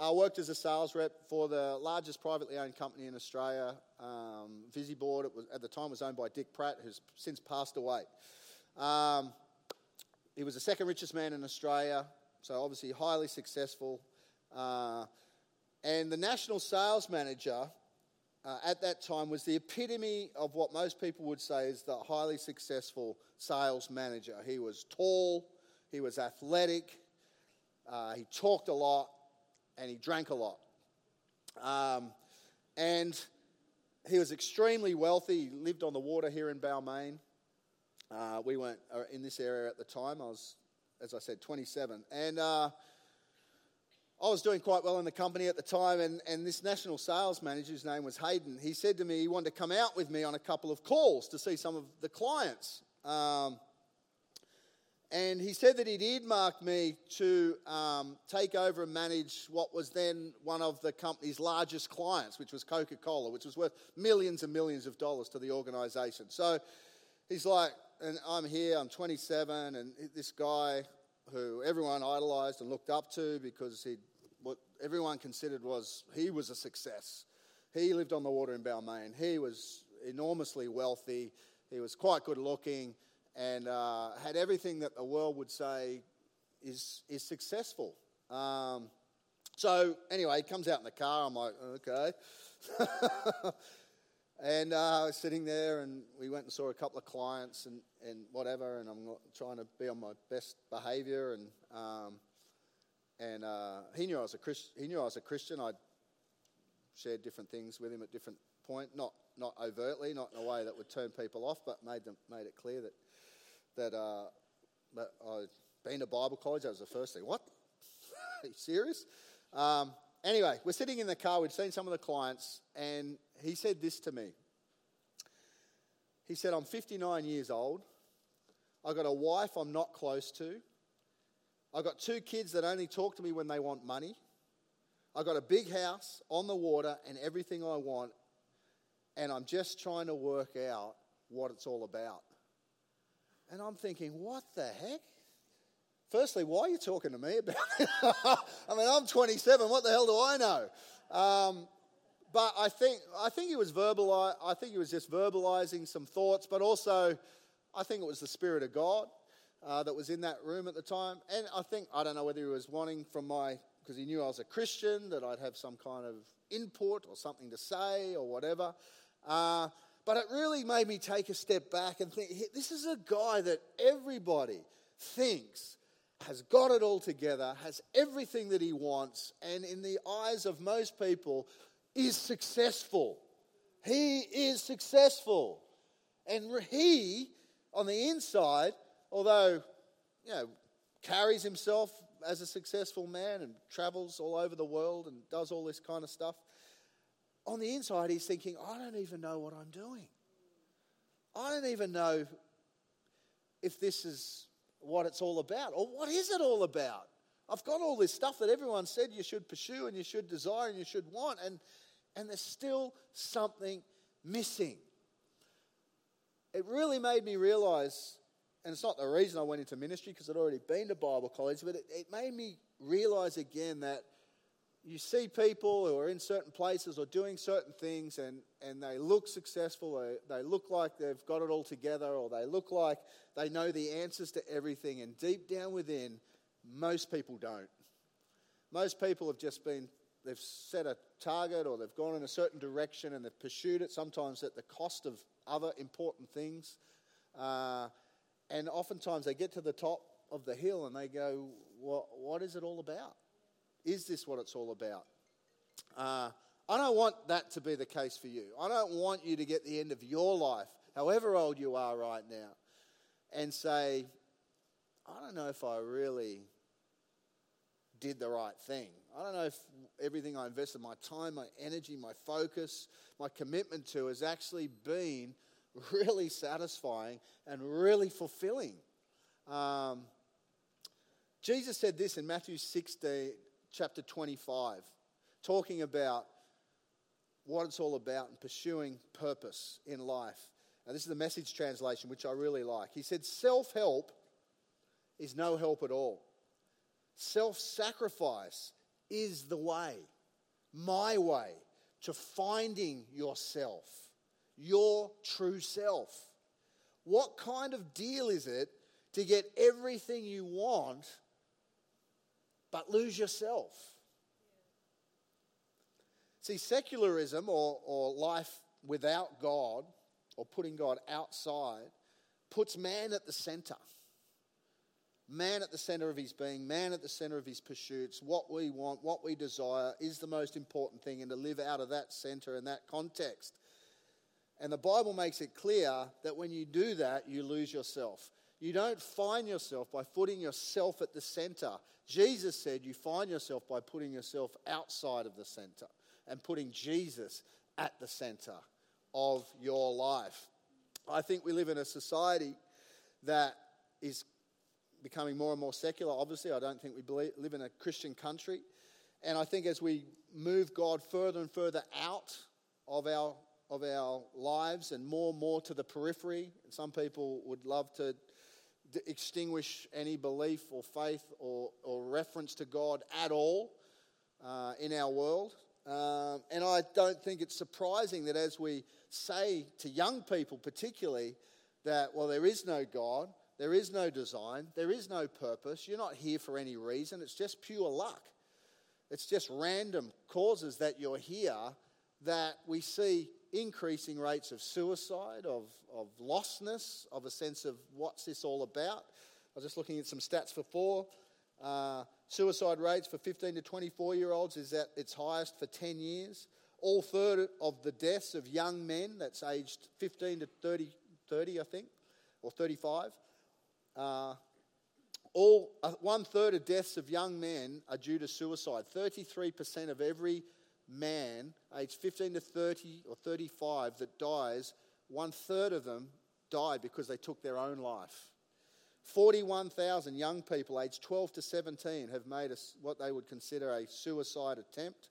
I 0.00 0.10
worked 0.10 0.38
as 0.38 0.48
a 0.48 0.54
sales 0.54 0.94
rep 0.94 1.12
for 1.28 1.48
the 1.48 1.76
largest 1.80 2.22
privately 2.22 2.56
owned 2.56 2.76
company 2.76 3.06
in 3.06 3.14
Australia, 3.14 3.74
um, 4.00 4.62
Visy 4.72 4.94
Board. 4.94 5.26
It 5.26 5.34
was, 5.34 5.44
at 5.52 5.60
the 5.60 5.68
time 5.68 5.90
was 5.90 6.02
owned 6.02 6.16
by 6.16 6.28
Dick 6.28 6.52
Pratt, 6.54 6.76
who's 6.82 7.00
since 7.16 7.40
passed 7.40 7.76
away. 7.76 8.02
Um, 8.76 9.32
he 10.36 10.44
was 10.44 10.54
the 10.54 10.60
second 10.60 10.86
richest 10.86 11.14
man 11.14 11.32
in 11.32 11.42
Australia, 11.42 12.06
so 12.42 12.62
obviously 12.62 12.92
highly 12.92 13.26
successful. 13.26 14.00
Uh, 14.54 15.06
and 15.84 16.10
the 16.10 16.16
national 16.16 16.58
sales 16.58 17.08
manager 17.08 17.68
uh, 18.44 18.58
at 18.64 18.80
that 18.80 19.02
time 19.02 19.28
was 19.28 19.44
the 19.44 19.56
epitome 19.56 20.30
of 20.34 20.54
what 20.54 20.72
most 20.72 21.00
people 21.00 21.26
would 21.26 21.40
say 21.40 21.66
is 21.66 21.82
the 21.82 21.96
highly 21.96 22.38
successful 22.38 23.18
sales 23.36 23.90
manager. 23.90 24.36
He 24.46 24.58
was 24.58 24.84
tall, 24.84 25.48
he 25.90 26.00
was 26.00 26.18
athletic, 26.18 26.98
uh, 27.90 28.14
he 28.14 28.26
talked 28.34 28.68
a 28.68 28.72
lot, 28.72 29.08
and 29.76 29.90
he 29.90 29.96
drank 29.96 30.30
a 30.30 30.34
lot. 30.34 30.58
Um, 31.62 32.12
and 32.76 33.18
he 34.08 34.18
was 34.18 34.32
extremely 34.32 34.94
wealthy. 34.94 35.44
He 35.44 35.50
lived 35.50 35.82
on 35.82 35.92
the 35.92 35.98
water 35.98 36.30
here 36.30 36.50
in 36.50 36.58
Balmain. 36.58 37.18
Uh, 38.10 38.40
we 38.44 38.56
weren't 38.56 38.78
uh, 38.94 39.02
in 39.12 39.22
this 39.22 39.38
area 39.40 39.68
at 39.68 39.76
the 39.76 39.84
time. 39.84 40.22
I 40.22 40.26
was, 40.26 40.56
as 41.02 41.12
I 41.12 41.18
said, 41.18 41.40
27. 41.40 42.02
And 42.10 42.38
uh, 42.38 42.70
I 44.20 44.28
was 44.28 44.42
doing 44.42 44.58
quite 44.58 44.82
well 44.82 44.98
in 44.98 45.04
the 45.04 45.12
company 45.12 45.46
at 45.46 45.54
the 45.54 45.62
time, 45.62 46.00
and, 46.00 46.20
and 46.26 46.44
this 46.44 46.64
national 46.64 46.98
sales 46.98 47.40
manager, 47.40 47.70
whose 47.70 47.84
name 47.84 48.02
was 48.02 48.16
Hayden, 48.16 48.58
he 48.60 48.72
said 48.72 48.96
to 48.98 49.04
me 49.04 49.20
he 49.20 49.28
wanted 49.28 49.54
to 49.54 49.56
come 49.56 49.70
out 49.70 49.96
with 49.96 50.10
me 50.10 50.24
on 50.24 50.34
a 50.34 50.40
couple 50.40 50.72
of 50.72 50.82
calls 50.82 51.28
to 51.28 51.38
see 51.38 51.54
some 51.54 51.76
of 51.76 51.84
the 52.00 52.08
clients. 52.08 52.82
Um, 53.04 53.60
and 55.12 55.40
he 55.40 55.52
said 55.52 55.76
that 55.76 55.86
he'd 55.86 56.02
earmarked 56.02 56.62
me 56.62 56.96
to 57.16 57.54
um, 57.66 58.16
take 58.28 58.56
over 58.56 58.82
and 58.82 58.92
manage 58.92 59.46
what 59.50 59.72
was 59.72 59.88
then 59.88 60.34
one 60.42 60.62
of 60.62 60.82
the 60.82 60.92
company's 60.92 61.38
largest 61.38 61.88
clients, 61.88 62.40
which 62.40 62.52
was 62.52 62.64
Coca 62.64 62.96
Cola, 62.96 63.30
which 63.30 63.44
was 63.44 63.56
worth 63.56 63.72
millions 63.96 64.42
and 64.42 64.52
millions 64.52 64.86
of 64.86 64.98
dollars 64.98 65.28
to 65.30 65.38
the 65.38 65.50
organisation. 65.50 66.26
So 66.28 66.58
he's 67.28 67.46
like, 67.46 67.70
and 68.00 68.18
I'm 68.28 68.44
here, 68.44 68.76
I'm 68.76 68.88
27, 68.88 69.76
and 69.76 69.92
this 70.14 70.32
guy 70.32 70.82
who 71.32 71.62
everyone 71.64 72.02
idolised 72.02 72.60
and 72.60 72.70
looked 72.70 72.90
up 72.90 73.10
to 73.12 73.38
because 73.40 73.82
he'd 73.82 73.98
everyone 74.82 75.18
considered 75.18 75.62
was 75.62 76.04
he 76.14 76.30
was 76.30 76.50
a 76.50 76.54
success. 76.54 77.24
He 77.74 77.92
lived 77.92 78.12
on 78.12 78.22
the 78.22 78.30
water 78.30 78.54
in 78.54 78.62
Balmain. 78.62 79.12
He 79.18 79.38
was 79.38 79.82
enormously 80.06 80.68
wealthy. 80.68 81.32
He 81.70 81.80
was 81.80 81.94
quite 81.94 82.24
good 82.24 82.38
looking 82.38 82.94
and 83.36 83.68
uh, 83.68 84.10
had 84.24 84.36
everything 84.36 84.80
that 84.80 84.96
the 84.96 85.04
world 85.04 85.36
would 85.36 85.50
say 85.50 86.02
is, 86.62 87.02
is 87.08 87.22
successful. 87.22 87.94
Um, 88.30 88.88
so, 89.56 89.96
anyway, 90.10 90.38
he 90.38 90.42
comes 90.42 90.68
out 90.68 90.78
in 90.78 90.84
the 90.84 90.90
car. 90.90 91.26
I'm 91.26 91.34
like, 91.34 91.54
okay. 91.76 92.12
and 94.42 94.72
uh, 94.72 95.02
I 95.02 95.06
was 95.06 95.16
sitting 95.16 95.44
there, 95.44 95.80
and 95.80 96.02
we 96.20 96.28
went 96.28 96.44
and 96.44 96.52
saw 96.52 96.70
a 96.70 96.74
couple 96.74 96.98
of 96.98 97.04
clients 97.04 97.66
and, 97.66 97.80
and 98.06 98.20
whatever, 98.30 98.78
and 98.78 98.88
I'm 98.88 98.98
trying 99.36 99.56
to 99.56 99.66
be 99.80 99.88
on 99.88 99.98
my 99.98 100.12
best 100.30 100.56
behavior. 100.70 101.32
And, 101.32 101.48
um, 101.74 102.14
and 103.18 103.44
uh, 103.44 103.80
he, 103.96 104.06
knew 104.06 104.18
I 104.18 104.22
was 104.22 104.34
a 104.34 104.38
Christ- 104.38 104.70
he 104.78 104.86
knew 104.86 105.00
I 105.00 105.04
was 105.04 105.16
a 105.16 105.20
Christian. 105.20 105.58
I 105.58 105.72
shared 106.94 107.22
different 107.22 107.50
things 107.50 107.80
with 107.80 107.92
him 107.92 108.02
at 108.02 108.12
different 108.12 108.38
point, 108.66 108.90
not 108.96 109.12
not 109.38 109.54
overtly, 109.62 110.14
not 110.14 110.30
in 110.32 110.44
a 110.44 110.48
way 110.48 110.64
that 110.64 110.76
would 110.76 110.88
turn 110.90 111.10
people 111.10 111.44
off, 111.44 111.58
but 111.64 111.78
made 111.84 112.04
them 112.04 112.16
made 112.30 112.46
it 112.46 112.54
clear 112.60 112.80
that 112.80 112.92
that 113.76 113.96
uh, 113.96 114.24
that 114.94 115.08
I'd 115.28 115.48
been 115.84 116.00
to 116.00 116.06
Bible 116.06 116.38
college. 116.40 116.62
That 116.62 116.70
was 116.70 116.80
the 116.80 116.86
first 116.86 117.14
thing. 117.14 117.26
What? 117.26 117.40
Are 118.44 118.46
you 118.46 118.52
serious? 118.54 119.04
Um, 119.52 119.92
anyway, 120.28 120.58
we're 120.64 120.72
sitting 120.72 120.98
in 120.98 121.06
the 121.06 121.16
car. 121.16 121.40
We'd 121.40 121.52
seen 121.52 121.72
some 121.72 121.86
of 121.86 121.92
the 121.92 121.98
clients, 121.98 122.60
and 122.76 123.18
he 123.40 123.54
said 123.54 123.80
this 123.80 123.98
to 124.00 124.12
me. 124.12 124.28
He 126.26 126.34
said, 126.34 126.52
"I'm 126.52 126.64
59 126.64 127.24
years 127.24 127.50
old. 127.50 127.82
I've 128.84 128.94
got 128.96 129.06
a 129.06 129.12
wife 129.12 129.56
I'm 129.56 129.72
not 129.72 129.92
close 129.92 130.30
to. 130.32 130.60
I've 131.74 131.84
got 131.84 131.98
two 131.98 132.20
kids 132.20 132.52
that 132.52 132.64
only 132.64 132.86
talk 132.86 133.16
to 133.16 133.22
me 133.22 133.32
when 133.32 133.48
they 133.48 133.58
want 133.58 133.84
money." 133.84 134.14
I've 135.14 135.24
got 135.24 135.36
a 135.36 135.40
big 135.40 135.68
house 135.68 136.22
on 136.28 136.46
the 136.46 136.54
water 136.54 136.96
and 137.08 137.18
everything 137.18 137.64
I 137.64 137.76
want, 137.76 138.12
and 139.16 139.32
I'm 139.32 139.44
just 139.44 139.80
trying 139.80 140.06
to 140.06 140.14
work 140.14 140.56
out 140.56 140.94
what 141.28 141.50
it's 141.50 141.66
all 141.66 141.82
about. 141.82 142.22
And 143.50 143.60
I'm 143.60 143.74
thinking, 143.74 144.12
what 144.20 144.44
the 144.54 144.68
heck? 144.68 145.00
Firstly, 146.10 146.44
why 146.44 146.62
are 146.62 146.68
you 146.68 146.78
talking 146.78 147.12
to 147.12 147.18
me 147.18 147.38
about 147.38 147.56
it? 147.78 147.88
I 148.02 148.74
mean, 148.76 148.88
I'm 148.90 149.06
27. 149.06 149.68
What 149.68 149.84
the 149.84 149.90
hell 149.90 150.06
do 150.06 150.12
I 150.12 150.36
know? 150.38 150.68
Um, 151.10 151.68
but 152.32 152.52
I 152.58 152.68
think 152.68 153.00
I 153.18 153.30
think 153.30 153.48
he 153.48 153.56
was 153.56 153.70
verbal, 153.70 154.12
I 154.44 154.54
think 154.54 154.72
he 154.72 154.78
was 154.78 154.90
just 154.90 155.10
verbalizing 155.10 155.86
some 155.86 156.06
thoughts, 156.06 156.46
but 156.46 156.60
also 156.60 157.16
I 157.74 157.82
think 157.82 158.02
it 158.02 158.06
was 158.06 158.20
the 158.20 158.26
Spirit 158.26 158.62
of 158.62 158.72
God 158.72 159.06
uh, 159.66 159.82
that 159.82 159.94
was 159.94 160.10
in 160.10 160.20
that 160.22 160.36
room 160.44 160.68
at 160.68 160.74
the 160.74 160.82
time. 160.82 161.18
And 161.34 161.46
I 161.56 161.62
think 161.62 161.88
I 161.94 162.04
don't 162.04 162.14
know 162.14 162.24
whether 162.24 162.40
he 162.40 162.46
was 162.46 162.68
wanting 162.68 163.04
from 163.10 163.26
my 163.26 163.58
because 163.82 163.96
he 163.96 164.04
knew 164.04 164.22
I 164.22 164.26
was 164.26 164.38
a 164.38 164.44
Christian, 164.44 165.08
that 165.10 165.24
I'd 165.24 165.38
have 165.38 165.56
some 165.56 165.78
kind 165.82 166.04
of 166.04 166.16
input 166.50 167.06
or 167.08 167.16
something 167.16 167.50
to 167.50 167.56
say 167.56 168.14
or 168.14 168.28
whatever. 168.28 168.74
Uh, 169.26 169.68
but 170.04 170.18
it 170.18 170.24
really 170.30 170.64
made 170.64 170.86
me 170.88 170.98
take 170.98 171.30
a 171.30 171.34
step 171.34 171.70
back 171.70 172.00
and 172.00 172.12
think 172.12 172.30
this 172.54 172.70
is 172.70 172.84
a 172.84 172.96
guy 172.96 173.40
that 173.40 173.60
everybody 173.78 174.60
thinks 174.98 175.77
has 176.26 176.42
got 176.42 176.70
it 176.70 176.82
all 176.82 177.00
together, 177.00 177.54
has 177.62 177.80
everything 177.94 178.48
that 178.50 178.60
he 178.60 178.72
wants, 178.72 179.32
and 179.42 179.64
in 179.64 179.82
the 179.82 179.98
eyes 180.06 180.46
of 180.46 180.60
most 180.60 180.98
people, 180.98 181.46
is 181.94 182.16
successful. 182.16 183.18
He 183.84 184.20
is 184.20 184.62
successful. 184.62 185.60
And 186.26 186.44
he, 186.70 187.30
on 187.72 187.86
the 187.86 188.08
inside, 188.08 188.72
although, 189.10 189.62
you 190.24 190.32
know, 190.32 190.48
carries 191.02 191.42
himself 191.42 191.90
as 192.26 192.40
a 192.40 192.46
successful 192.46 193.06
man 193.06 193.42
and 193.42 193.54
travels 193.70 194.20
all 194.20 194.36
over 194.36 194.56
the 194.56 194.64
world 194.64 195.06
and 195.06 195.16
does 195.30 195.52
all 195.52 195.64
this 195.64 195.80
kind 195.80 196.04
of 196.04 196.10
stuff, 196.10 196.34
on 197.46 197.60
the 197.60 197.74
inside, 197.74 198.10
he's 198.10 198.26
thinking, 198.26 198.56
I 198.68 198.76
don't 198.76 198.96
even 198.96 199.20
know 199.22 199.38
what 199.38 199.54
I'm 199.54 199.70
doing. 199.70 200.06
I 201.34 201.50
don't 201.50 201.70
even 201.70 201.92
know 201.92 202.26
if 203.62 203.80
this 203.80 204.04
is 204.04 204.47
what 204.80 205.06
it's 205.06 205.20
all 205.20 205.38
about 205.38 205.72
or 205.74 205.86
what 205.86 206.08
is 206.08 206.30
it 206.30 206.40
all 206.40 206.62
about. 206.62 207.08
I've 207.48 207.64
got 207.64 207.80
all 207.80 207.96
this 207.96 208.12
stuff 208.12 208.38
that 208.40 208.50
everyone 208.50 208.86
said 208.86 209.08
you 209.10 209.22
should 209.22 209.48
pursue 209.48 209.86
and 209.86 209.96
you 209.96 210.04
should 210.04 210.28
desire 210.28 210.68
and 210.68 210.78
you 210.78 210.84
should 210.84 211.06
want, 211.10 211.38
and, 211.44 211.58
and 212.14 212.28
there's 212.28 212.42
still 212.42 212.92
something 213.14 213.82
missing. 214.24 214.76
It 216.52 216.64
really 216.66 216.98
made 216.98 217.24
me 217.24 217.36
realize 217.36 218.18
and 218.64 218.74
it's 218.74 218.82
not 218.82 218.98
the 218.98 219.06
reason 219.06 219.38
I 219.38 219.42
went 219.42 219.60
into 219.60 219.76
ministry 219.76 220.12
because 220.12 220.28
I'd 220.28 220.36
already 220.36 220.60
been 220.68 220.88
to 220.88 220.94
Bible 220.94 221.32
college, 221.34 221.60
but 221.64 221.74
it, 221.74 221.84
it 221.88 222.06
made 222.12 222.34
me 222.34 222.58
realize 222.80 223.36
again 223.38 223.80
that 223.80 224.02
you 224.88 224.98
see 224.98 225.28
people 225.28 225.86
who 225.86 225.98
are 225.98 226.08
in 226.08 226.18
certain 226.18 226.50
places 226.50 226.98
or 226.98 227.04
doing 227.04 227.36
certain 227.36 227.74
things 227.78 228.16
and, 228.16 228.38
and 228.66 228.82
they 228.82 228.96
look 228.96 229.28
successful, 229.28 230.00
they, 230.00 230.36
they 230.36 230.42
look 230.42 230.70
like 230.70 230.96
they've 230.98 231.24
got 231.26 231.42
it 231.42 231.50
all 231.50 231.62
together, 231.62 232.06
or 232.06 232.30
they 232.30 232.46
look 232.46 232.72
like 232.72 232.98
they 233.36 233.50
know 233.50 233.70
the 233.70 233.90
answers 233.90 234.32
to 234.32 234.42
everything, 234.50 235.02
and 235.02 235.18
deep 235.18 235.46
down 235.46 235.72
within, 235.72 236.18
most 236.74 237.12
people 237.12 237.36
don't. 237.36 237.68
Most 238.72 238.98
people 238.98 239.26
have 239.26 239.38
just 239.38 239.62
been, 239.62 239.88
they've 240.24 240.38
set 240.38 240.86
a 240.86 240.96
target 241.20 241.66
or 241.66 241.76
they've 241.76 241.94
gone 241.96 242.16
in 242.16 242.22
a 242.22 242.28
certain 242.28 242.58
direction 242.58 243.14
and 243.14 243.24
they've 243.24 243.40
pursued 243.40 243.82
it, 243.82 243.92
sometimes 243.92 244.42
at 244.42 244.56
the 244.56 244.62
cost 244.62 245.04
of 245.04 245.18
other 245.46 245.72
important 245.78 246.30
things. 246.30 246.78
Uh, 247.38 247.88
and 248.50 248.68
oftentimes 248.70 249.26
they 249.26 249.34
get 249.34 249.52
to 249.52 249.60
the 249.60 249.72
top 249.72 250.00
of 250.32 250.44
the 250.46 250.54
hill 250.54 250.86
and 250.86 250.96
they 250.96 251.08
go, 251.08 251.48
well, 251.78 252.08
What 252.12 252.42
is 252.42 252.56
it 252.56 252.62
all 252.62 252.80
about? 252.80 253.16
Is 253.88 254.04
this 254.04 254.26
what 254.26 254.38
it's 254.38 254.54
all 254.54 254.70
about? 254.70 255.04
Uh, 255.96 256.28
I 256.68 256.76
don't 256.76 256.94
want 256.94 257.14
that 257.28 257.50
to 257.52 257.62
be 257.62 257.74
the 257.74 257.86
case 257.86 258.18
for 258.18 258.26
you. 258.26 258.48
I 258.60 258.68
don't 258.68 258.92
want 258.92 259.24
you 259.24 259.34
to 259.36 259.46
get 259.46 259.64
the 259.64 259.80
end 259.80 259.92
of 259.92 260.02
your 260.02 260.36
life, 260.36 260.66
however 260.94 261.36
old 261.36 261.58
you 261.58 261.74
are 261.74 261.96
right 261.96 262.22
now, 262.30 262.50
and 263.34 263.52
say, 263.52 264.04
I 265.06 265.24
don't 265.24 265.34
know 265.34 265.48
if 265.48 265.64
I 265.64 265.78
really 265.78 266.42
did 267.98 268.20
the 268.20 268.28
right 268.28 268.56
thing. 268.66 268.88
I 269.18 269.24
don't 269.24 269.32
know 269.32 269.46
if 269.46 269.56
everything 270.04 270.36
I 270.36 270.46
invested 270.46 270.82
my 270.82 270.92
time, 271.00 271.36
my 271.36 271.46
energy, 271.58 271.96
my 271.96 272.12
focus, 272.26 272.88
my 273.18 273.28
commitment 273.30 273.86
to 273.92 274.08
has 274.08 274.22
actually 274.22 274.68
been 274.84 275.32
really 275.92 276.28
satisfying 276.28 277.20
and 277.46 277.62
really 277.62 278.10
fulfilling. 278.10 278.74
Um, 279.50 280.02
Jesus 281.40 281.78
said 281.78 281.96
this 281.96 282.18
in 282.18 282.26
Matthew 282.26 282.58
16, 282.58 283.32
chapter 283.72 284.02
25, 284.02 284.82
talking 285.42 285.82
about 285.82 286.26
what 287.44 287.64
it's 287.64 287.80
all 287.80 287.96
about 287.96 288.28
and 288.28 288.40
pursuing 288.40 288.98
purpose 289.12 289.80
in 289.86 290.00
life. 290.00 290.48
Now, 290.86 290.92
this 290.92 291.02
is 291.02 291.08
the 291.08 291.14
message 291.14 291.54
translation, 291.54 292.10
which 292.10 292.26
I 292.26 292.32
really 292.32 292.62
like. 292.62 292.90
He 292.94 293.02
said, 293.02 293.24
Self 293.24 293.72
help 293.72 294.12
is 295.18 295.36
no 295.36 295.56
help 295.56 295.82
at 295.82 295.90
all. 295.90 296.22
Self 297.14 297.58
sacrifice 297.58 298.72
is 299.10 299.44
the 299.44 299.56
way, 299.56 299.96
my 300.72 301.18
way, 301.18 301.50
to 302.02 302.12
finding 302.12 303.04
yourself 303.12 303.84
your 304.56 305.10
true 305.24 305.60
self. 305.60 306.10
What 307.04 307.36
kind 307.36 307.74
of 307.74 307.94
deal 307.94 308.28
is 308.28 308.46
it 308.46 308.68
to 309.14 309.24
get 309.24 309.50
everything 309.56 310.24
you 310.24 310.44
want 310.44 311.06
but 312.70 312.90
lose 312.90 313.18
yourself? 313.18 313.72
See, 316.42 316.58
secularism 316.58 317.48
or, 317.48 317.78
or 317.84 318.14
life 318.14 318.50
without 318.86 319.40
God 319.40 319.84
or 320.36 320.46
putting 320.46 320.76
God 320.76 320.98
outside 321.10 321.90
puts 322.50 322.76
man 322.76 323.12
at 323.12 323.26
the 323.26 323.32
center. 323.32 323.76
Man 325.28 325.62
at 325.62 325.70
the 325.70 325.76
center 325.76 326.08
of 326.08 326.16
his 326.16 326.32
being, 326.32 326.66
man 326.66 326.94
at 326.94 327.02
the 327.02 327.08
center 327.08 327.36
of 327.36 327.44
his 327.44 327.60
pursuits, 327.60 328.22
what 328.22 328.50
we 328.50 328.70
want, 328.70 329.00
what 329.02 329.22
we 329.22 329.34
desire 329.34 329.92
is 330.00 330.18
the 330.18 330.26
most 330.26 330.56
important 330.56 331.02
thing, 331.02 331.20
and 331.20 331.30
to 331.30 331.36
live 331.36 331.60
out 331.60 331.80
of 331.80 331.90
that 331.90 332.14
center 332.14 332.56
and 332.56 332.66
that 332.66 332.80
context. 332.90 333.52
And 334.58 334.72
the 334.72 334.78
Bible 334.78 335.12
makes 335.12 335.42
it 335.42 335.54
clear 335.54 335.92
that 336.24 336.36
when 336.36 336.50
you 336.50 336.64
do 336.64 336.94
that, 336.94 337.28
you 337.28 337.42
lose 337.42 337.72
yourself. 337.72 338.30
You 338.60 338.72
don't 338.72 339.00
find 339.00 339.46
yourself 339.46 339.90
by 339.92 340.02
putting 340.02 340.40
yourself 340.40 341.00
at 341.00 341.14
the 341.14 341.20
center. 341.20 341.72
Jesus 342.06 342.56
said 342.56 342.84
you 342.84 342.94
find 342.94 343.30
yourself 343.30 343.68
by 343.68 343.80
putting 343.80 344.12
yourself 344.12 344.56
outside 344.66 345.26
of 345.26 345.36
the 345.36 345.44
center 345.44 345.86
and 346.26 346.42
putting 346.42 346.70
Jesus 346.70 347.42
at 347.76 347.92
the 348.00 348.08
center 348.08 348.54
of 349.14 349.46
your 349.60 349.94
life. 349.94 350.48
I 351.10 351.22
think 351.22 351.44
we 351.44 351.52
live 351.52 351.68
in 351.68 351.78
a 351.78 351.84
society 351.84 352.54
that 353.24 353.54
is 354.02 354.24
becoming 355.02 355.36
more 355.36 355.52
and 355.52 355.60
more 355.60 355.72
secular. 355.72 356.12
Obviously, 356.12 356.52
I 356.52 356.58
don't 356.58 356.80
think 356.80 356.96
we 356.96 357.02
believe, 357.02 357.30
live 357.38 357.54
in 357.54 357.62
a 357.62 357.68
Christian 357.68 358.14
country. 358.14 358.60
And 359.22 359.38
I 359.38 359.44
think 359.44 359.66
as 359.66 359.80
we 359.80 360.04
move 360.34 360.74
God 360.74 361.00
further 361.10 361.40
and 361.40 361.50
further 361.50 361.82
out 362.02 362.36
of 362.86 363.06
our 363.06 363.34
of 363.70 363.82
our 363.82 364.22
lives 364.34 364.92
and 364.92 365.06
more 365.06 365.30
and 365.30 365.38
more 365.38 365.60
to 365.62 365.74
the 365.74 365.84
periphery. 365.84 366.50
Some 366.70 366.90
people 366.90 367.42
would 367.44 367.64
love 367.64 367.92
to 367.94 368.14
extinguish 369.06 369.86
any 369.92 370.16
belief 370.16 370.62
or 370.70 370.82
faith 370.82 371.22
or, 371.38 371.70
or 371.82 372.08
reference 372.08 372.54
to 372.56 372.64
God 372.64 373.02
at 373.24 373.30
all 373.30 373.72
uh, 374.44 374.72
in 374.80 374.92
our 374.92 375.10
world. 375.10 375.52
Um, 375.86 376.42
and 376.50 376.62
I 376.62 376.82
don't 376.94 377.22
think 377.22 377.40
it's 377.40 377.56
surprising 377.56 378.26
that 378.26 378.36
as 378.36 378.60
we 378.60 378.84
say 379.10 379.66
to 379.78 379.88
young 379.88 380.22
people, 380.22 380.58
particularly, 380.58 381.36
that, 381.84 382.14
well, 382.14 382.28
there 382.28 382.44
is 382.44 382.66
no 382.66 382.84
God, 382.84 383.28
There 383.58 383.74
is 383.74 383.92
no 383.92 384.08
design. 384.08 384.68
There 384.76 384.92
is 384.92 385.10
no 385.10 385.26
purpose. 385.26 385.88
You're 385.88 385.98
not 385.98 386.14
here 386.14 386.38
for 386.38 386.58
any 386.58 386.76
reason. 386.76 387.20
It's 387.20 387.34
just 387.34 387.60
pure 387.60 387.90
luck. 387.90 388.22
It's 389.10 389.26
just 389.26 389.50
random 389.50 390.12
causes 390.28 390.76
that 390.76 391.00
you're 391.00 391.18
here 391.18 391.56
that 392.24 392.54
we 392.66 392.80
see 392.80 393.30
increasing 393.52 394.18
rates 394.18 394.52
of 394.52 394.60
suicide, 394.60 395.46
of, 395.46 395.64
of 395.94 396.08
lostness, 396.20 397.06
of 397.12 397.24
a 397.24 397.30
sense 397.30 397.64
of 397.64 397.76
what's 397.94 398.24
this 398.24 398.44
all 398.44 398.62
about. 398.62 399.04
I 399.54 399.56
was 399.56 399.64
just 399.64 399.76
looking 399.76 399.98
at 399.98 400.06
some 400.06 400.18
stats 400.18 400.54
for 400.54 400.62
four. 400.62 401.06
Uh, 401.62 402.04
suicide 402.28 402.78
rates 402.78 403.08
for 403.08 403.18
15 403.18 403.56
to 403.56 403.62
24 403.62 404.14
year 404.14 404.30
olds 404.30 404.56
is 404.56 404.72
at 404.72 404.88
its 404.96 405.12
highest 405.12 405.58
for 405.58 405.66
10 405.66 405.98
years. 405.98 406.46
All 406.80 407.02
third 407.02 407.48
of 407.60 407.82
the 407.82 407.92
deaths 407.92 408.34
of 408.34 408.46
young 408.46 408.86
men, 408.86 409.18
that's 409.18 409.42
aged 409.42 409.88
15 409.98 410.40
to 410.40 410.46
30, 410.62 410.88
30 411.28 411.60
I 411.60 411.64
think, 411.64 411.86
or 412.42 412.52
35, 412.52 413.10
uh, 413.96 414.34
all 415.34 415.70
uh, 415.82 415.92
one 416.00 416.24
third 416.24 416.54
of 416.54 416.64
deaths 416.64 416.96
of 416.96 417.08
young 417.08 417.38
men 417.38 417.82
are 417.88 417.96
due 417.96 418.18
to 418.18 418.28
suicide. 418.28 418.84
33% 418.94 419.90
of 419.90 420.00
every 420.00 420.42
man 420.88 421.52
aged 421.76 421.94
15 422.00 422.34
to 422.34 422.40
30 422.40 423.02
or 423.08 423.16
35 423.16 423.98
that 423.98 424.18
dies, 424.18 424.74
one 425.08 425.32
third 425.32 425.72
of 425.72 425.84
them 425.84 426.08
died 426.50 426.82
because 426.82 427.08
they 427.08 427.16
took 427.16 427.42
their 427.42 427.58
own 427.58 427.78
life. 427.78 428.28
41,000 429.02 430.14
young 430.14 430.42
people 430.42 430.80
aged 430.80 431.02
12 431.02 431.32
to 431.32 431.42
17 431.42 432.08
have 432.08 432.26
made 432.26 432.50
a, 432.50 432.56
what 432.82 432.98
they 432.98 433.10
would 433.10 433.26
consider 433.26 433.72
a 433.72 433.86
suicide 433.86 434.58
attempt. 434.58 435.08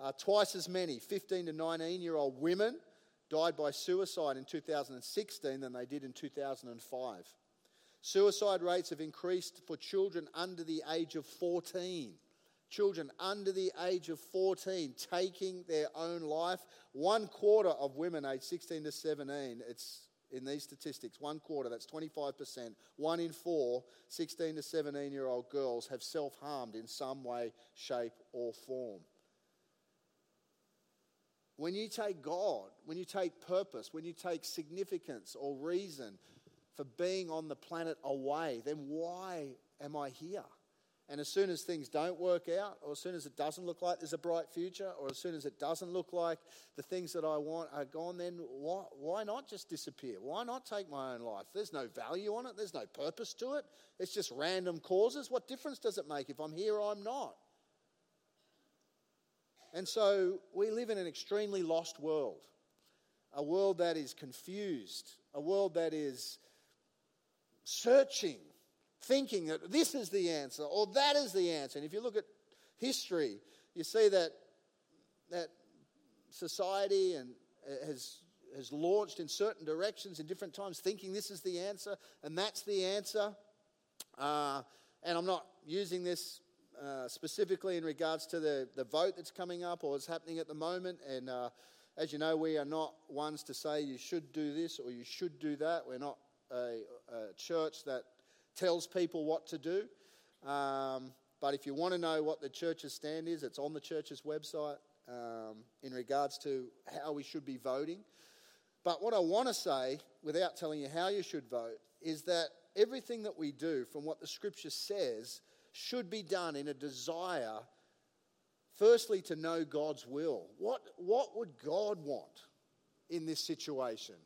Uh, 0.00 0.12
twice 0.12 0.54
as 0.54 0.68
many 0.68 0.98
15 0.98 1.46
to 1.46 1.52
19 1.52 2.00
year 2.00 2.16
old 2.16 2.40
women 2.40 2.76
died 3.30 3.56
by 3.56 3.70
suicide 3.70 4.36
in 4.36 4.44
2016 4.44 5.60
than 5.60 5.72
they 5.72 5.86
did 5.86 6.04
in 6.04 6.12
2005. 6.12 7.24
Suicide 8.00 8.62
rates 8.62 8.90
have 8.90 9.00
increased 9.00 9.60
for 9.66 9.76
children 9.76 10.28
under 10.34 10.64
the 10.64 10.82
age 10.92 11.14
of 11.16 11.26
14. 11.26 12.14
Children 12.68 13.10
under 13.18 13.52
the 13.52 13.72
age 13.86 14.08
of 14.10 14.20
14 14.20 14.94
taking 15.10 15.64
their 15.68 15.86
own 15.94 16.20
life. 16.20 16.60
One 16.92 17.26
quarter 17.26 17.70
of 17.70 17.96
women 17.96 18.24
aged 18.24 18.44
16 18.44 18.84
to 18.84 18.92
17, 18.92 19.62
it's 19.68 20.08
in 20.30 20.44
these 20.44 20.62
statistics, 20.62 21.20
one 21.20 21.40
quarter, 21.40 21.70
that's 21.70 21.86
25%, 21.86 22.74
one 22.96 23.20
in 23.20 23.32
four 23.32 23.82
16 24.08 24.56
to 24.56 24.62
17 24.62 25.12
year 25.12 25.26
old 25.26 25.48
girls 25.50 25.86
have 25.88 26.02
self 26.02 26.36
harmed 26.40 26.74
in 26.74 26.86
some 26.86 27.24
way, 27.24 27.52
shape, 27.74 28.12
or 28.32 28.52
form. 28.52 29.00
When 31.56 31.74
you 31.74 31.88
take 31.88 32.22
God, 32.22 32.70
when 32.84 32.96
you 32.96 33.04
take 33.04 33.44
purpose, 33.46 33.92
when 33.92 34.04
you 34.04 34.12
take 34.12 34.44
significance 34.44 35.36
or 35.38 35.56
reason 35.56 36.18
for 36.76 36.84
being 36.84 37.30
on 37.30 37.48
the 37.48 37.56
planet 37.56 37.98
away, 38.04 38.62
then 38.64 38.76
why 38.86 39.48
am 39.80 39.96
I 39.96 40.10
here? 40.10 40.44
And 41.10 41.20
as 41.20 41.28
soon 41.28 41.48
as 41.48 41.62
things 41.62 41.88
don't 41.88 42.20
work 42.20 42.50
out, 42.50 42.76
or 42.82 42.92
as 42.92 42.98
soon 42.98 43.14
as 43.14 43.24
it 43.24 43.34
doesn't 43.34 43.64
look 43.64 43.80
like 43.80 43.98
there's 43.98 44.12
a 44.12 44.18
bright 44.18 44.50
future, 44.52 44.92
or 45.00 45.08
as 45.10 45.16
soon 45.16 45.34
as 45.34 45.46
it 45.46 45.58
doesn't 45.58 45.90
look 45.90 46.12
like 46.12 46.38
the 46.76 46.82
things 46.82 47.14
that 47.14 47.24
I 47.24 47.38
want 47.38 47.70
are 47.72 47.86
gone, 47.86 48.18
then 48.18 48.38
why, 48.50 48.84
why 48.92 49.24
not 49.24 49.48
just 49.48 49.70
disappear? 49.70 50.16
Why 50.20 50.44
not 50.44 50.66
take 50.66 50.90
my 50.90 51.14
own 51.14 51.22
life? 51.22 51.46
There's 51.54 51.72
no 51.72 51.88
value 51.88 52.34
on 52.34 52.44
it, 52.44 52.58
there's 52.58 52.74
no 52.74 52.84
purpose 52.92 53.32
to 53.34 53.54
it. 53.54 53.64
It's 53.98 54.12
just 54.12 54.30
random 54.32 54.80
causes. 54.80 55.30
What 55.30 55.48
difference 55.48 55.78
does 55.78 55.96
it 55.96 56.06
make 56.06 56.28
if 56.28 56.40
I'm 56.40 56.52
here 56.52 56.74
or 56.74 56.92
I'm 56.92 57.02
not? 57.02 57.36
And 59.72 59.88
so 59.88 60.40
we 60.54 60.70
live 60.70 60.90
in 60.90 60.98
an 60.98 61.06
extremely 61.06 61.62
lost 61.62 62.00
world, 62.00 62.42
a 63.32 63.42
world 63.42 63.78
that 63.78 63.96
is 63.96 64.12
confused, 64.12 65.10
a 65.32 65.40
world 65.40 65.74
that 65.74 65.94
is 65.94 66.38
searching 67.64 68.38
thinking 69.02 69.46
that 69.46 69.70
this 69.70 69.94
is 69.94 70.08
the 70.08 70.30
answer 70.30 70.62
or 70.64 70.86
that 70.94 71.16
is 71.16 71.32
the 71.32 71.50
answer. 71.50 71.78
And 71.78 71.86
if 71.86 71.92
you 71.92 72.00
look 72.00 72.16
at 72.16 72.24
history, 72.76 73.38
you 73.74 73.84
see 73.84 74.08
that, 74.08 74.30
that 75.30 75.48
society 76.30 77.14
and 77.14 77.30
uh, 77.66 77.86
has, 77.86 78.18
has 78.56 78.72
launched 78.72 79.20
in 79.20 79.28
certain 79.28 79.64
directions 79.64 80.20
in 80.20 80.26
different 80.26 80.54
times, 80.54 80.80
thinking 80.80 81.12
this 81.12 81.30
is 81.30 81.40
the 81.40 81.58
answer 81.58 81.96
and 82.22 82.36
that's 82.36 82.62
the 82.62 82.84
answer. 82.84 83.34
Uh, 84.18 84.62
and 85.04 85.16
I'm 85.16 85.26
not 85.26 85.46
using 85.66 86.02
this 86.02 86.40
uh, 86.82 87.08
specifically 87.08 87.76
in 87.76 87.84
regards 87.84 88.26
to 88.26 88.40
the, 88.40 88.68
the 88.76 88.84
vote 88.84 89.14
that's 89.16 89.30
coming 89.30 89.64
up 89.64 89.84
or 89.84 89.96
is 89.96 90.06
happening 90.06 90.38
at 90.38 90.48
the 90.48 90.54
moment. 90.54 90.98
And 91.08 91.28
uh, 91.28 91.50
as 91.96 92.12
you 92.12 92.18
know, 92.18 92.36
we 92.36 92.56
are 92.56 92.64
not 92.64 92.94
ones 93.08 93.42
to 93.44 93.54
say 93.54 93.80
you 93.80 93.98
should 93.98 94.32
do 94.32 94.54
this 94.54 94.78
or 94.78 94.90
you 94.90 95.04
should 95.04 95.38
do 95.40 95.56
that. 95.56 95.82
We're 95.86 95.98
not 95.98 96.18
a, 96.50 96.80
a 97.12 97.34
church 97.36 97.84
that 97.84 98.04
tells 98.58 98.86
people 98.86 99.24
what 99.24 99.46
to 99.46 99.58
do. 99.58 99.84
Um, 100.48 101.12
but 101.40 101.54
if 101.54 101.66
you 101.66 101.74
want 101.74 101.94
to 101.94 101.98
know 101.98 102.22
what 102.22 102.40
the 102.40 102.48
church's 102.48 102.92
stand 102.92 103.28
is, 103.28 103.42
it's 103.42 103.58
on 103.58 103.72
the 103.72 103.80
church's 103.80 104.22
website 104.22 104.78
um, 105.08 105.58
in 105.82 105.92
regards 105.92 106.38
to 106.38 106.66
how 107.02 107.12
we 107.12 107.22
should 107.22 107.44
be 107.44 107.56
voting. 107.56 108.00
But 108.84 109.02
what 109.02 109.14
I 109.14 109.18
want 109.18 109.48
to 109.48 109.54
say, 109.54 109.98
without 110.22 110.56
telling 110.56 110.80
you 110.80 110.88
how 110.88 111.08
you 111.08 111.22
should 111.22 111.48
vote, 111.48 111.78
is 112.00 112.22
that 112.22 112.48
everything 112.76 113.22
that 113.22 113.38
we 113.38 113.52
do 113.52 113.84
from 113.84 114.04
what 114.04 114.20
the 114.20 114.26
scripture 114.26 114.70
says 114.70 115.40
should 115.72 116.10
be 116.10 116.22
done 116.22 116.56
in 116.56 116.68
a 116.68 116.74
desire, 116.74 117.58
firstly, 118.76 119.20
to 119.22 119.36
know 119.36 119.64
God's 119.64 120.06
will. 120.06 120.46
What, 120.58 120.82
what 120.96 121.36
would 121.36 121.50
God 121.64 121.98
want 122.02 122.46
in 123.10 123.26
this 123.26 123.40
situation? 123.40 124.16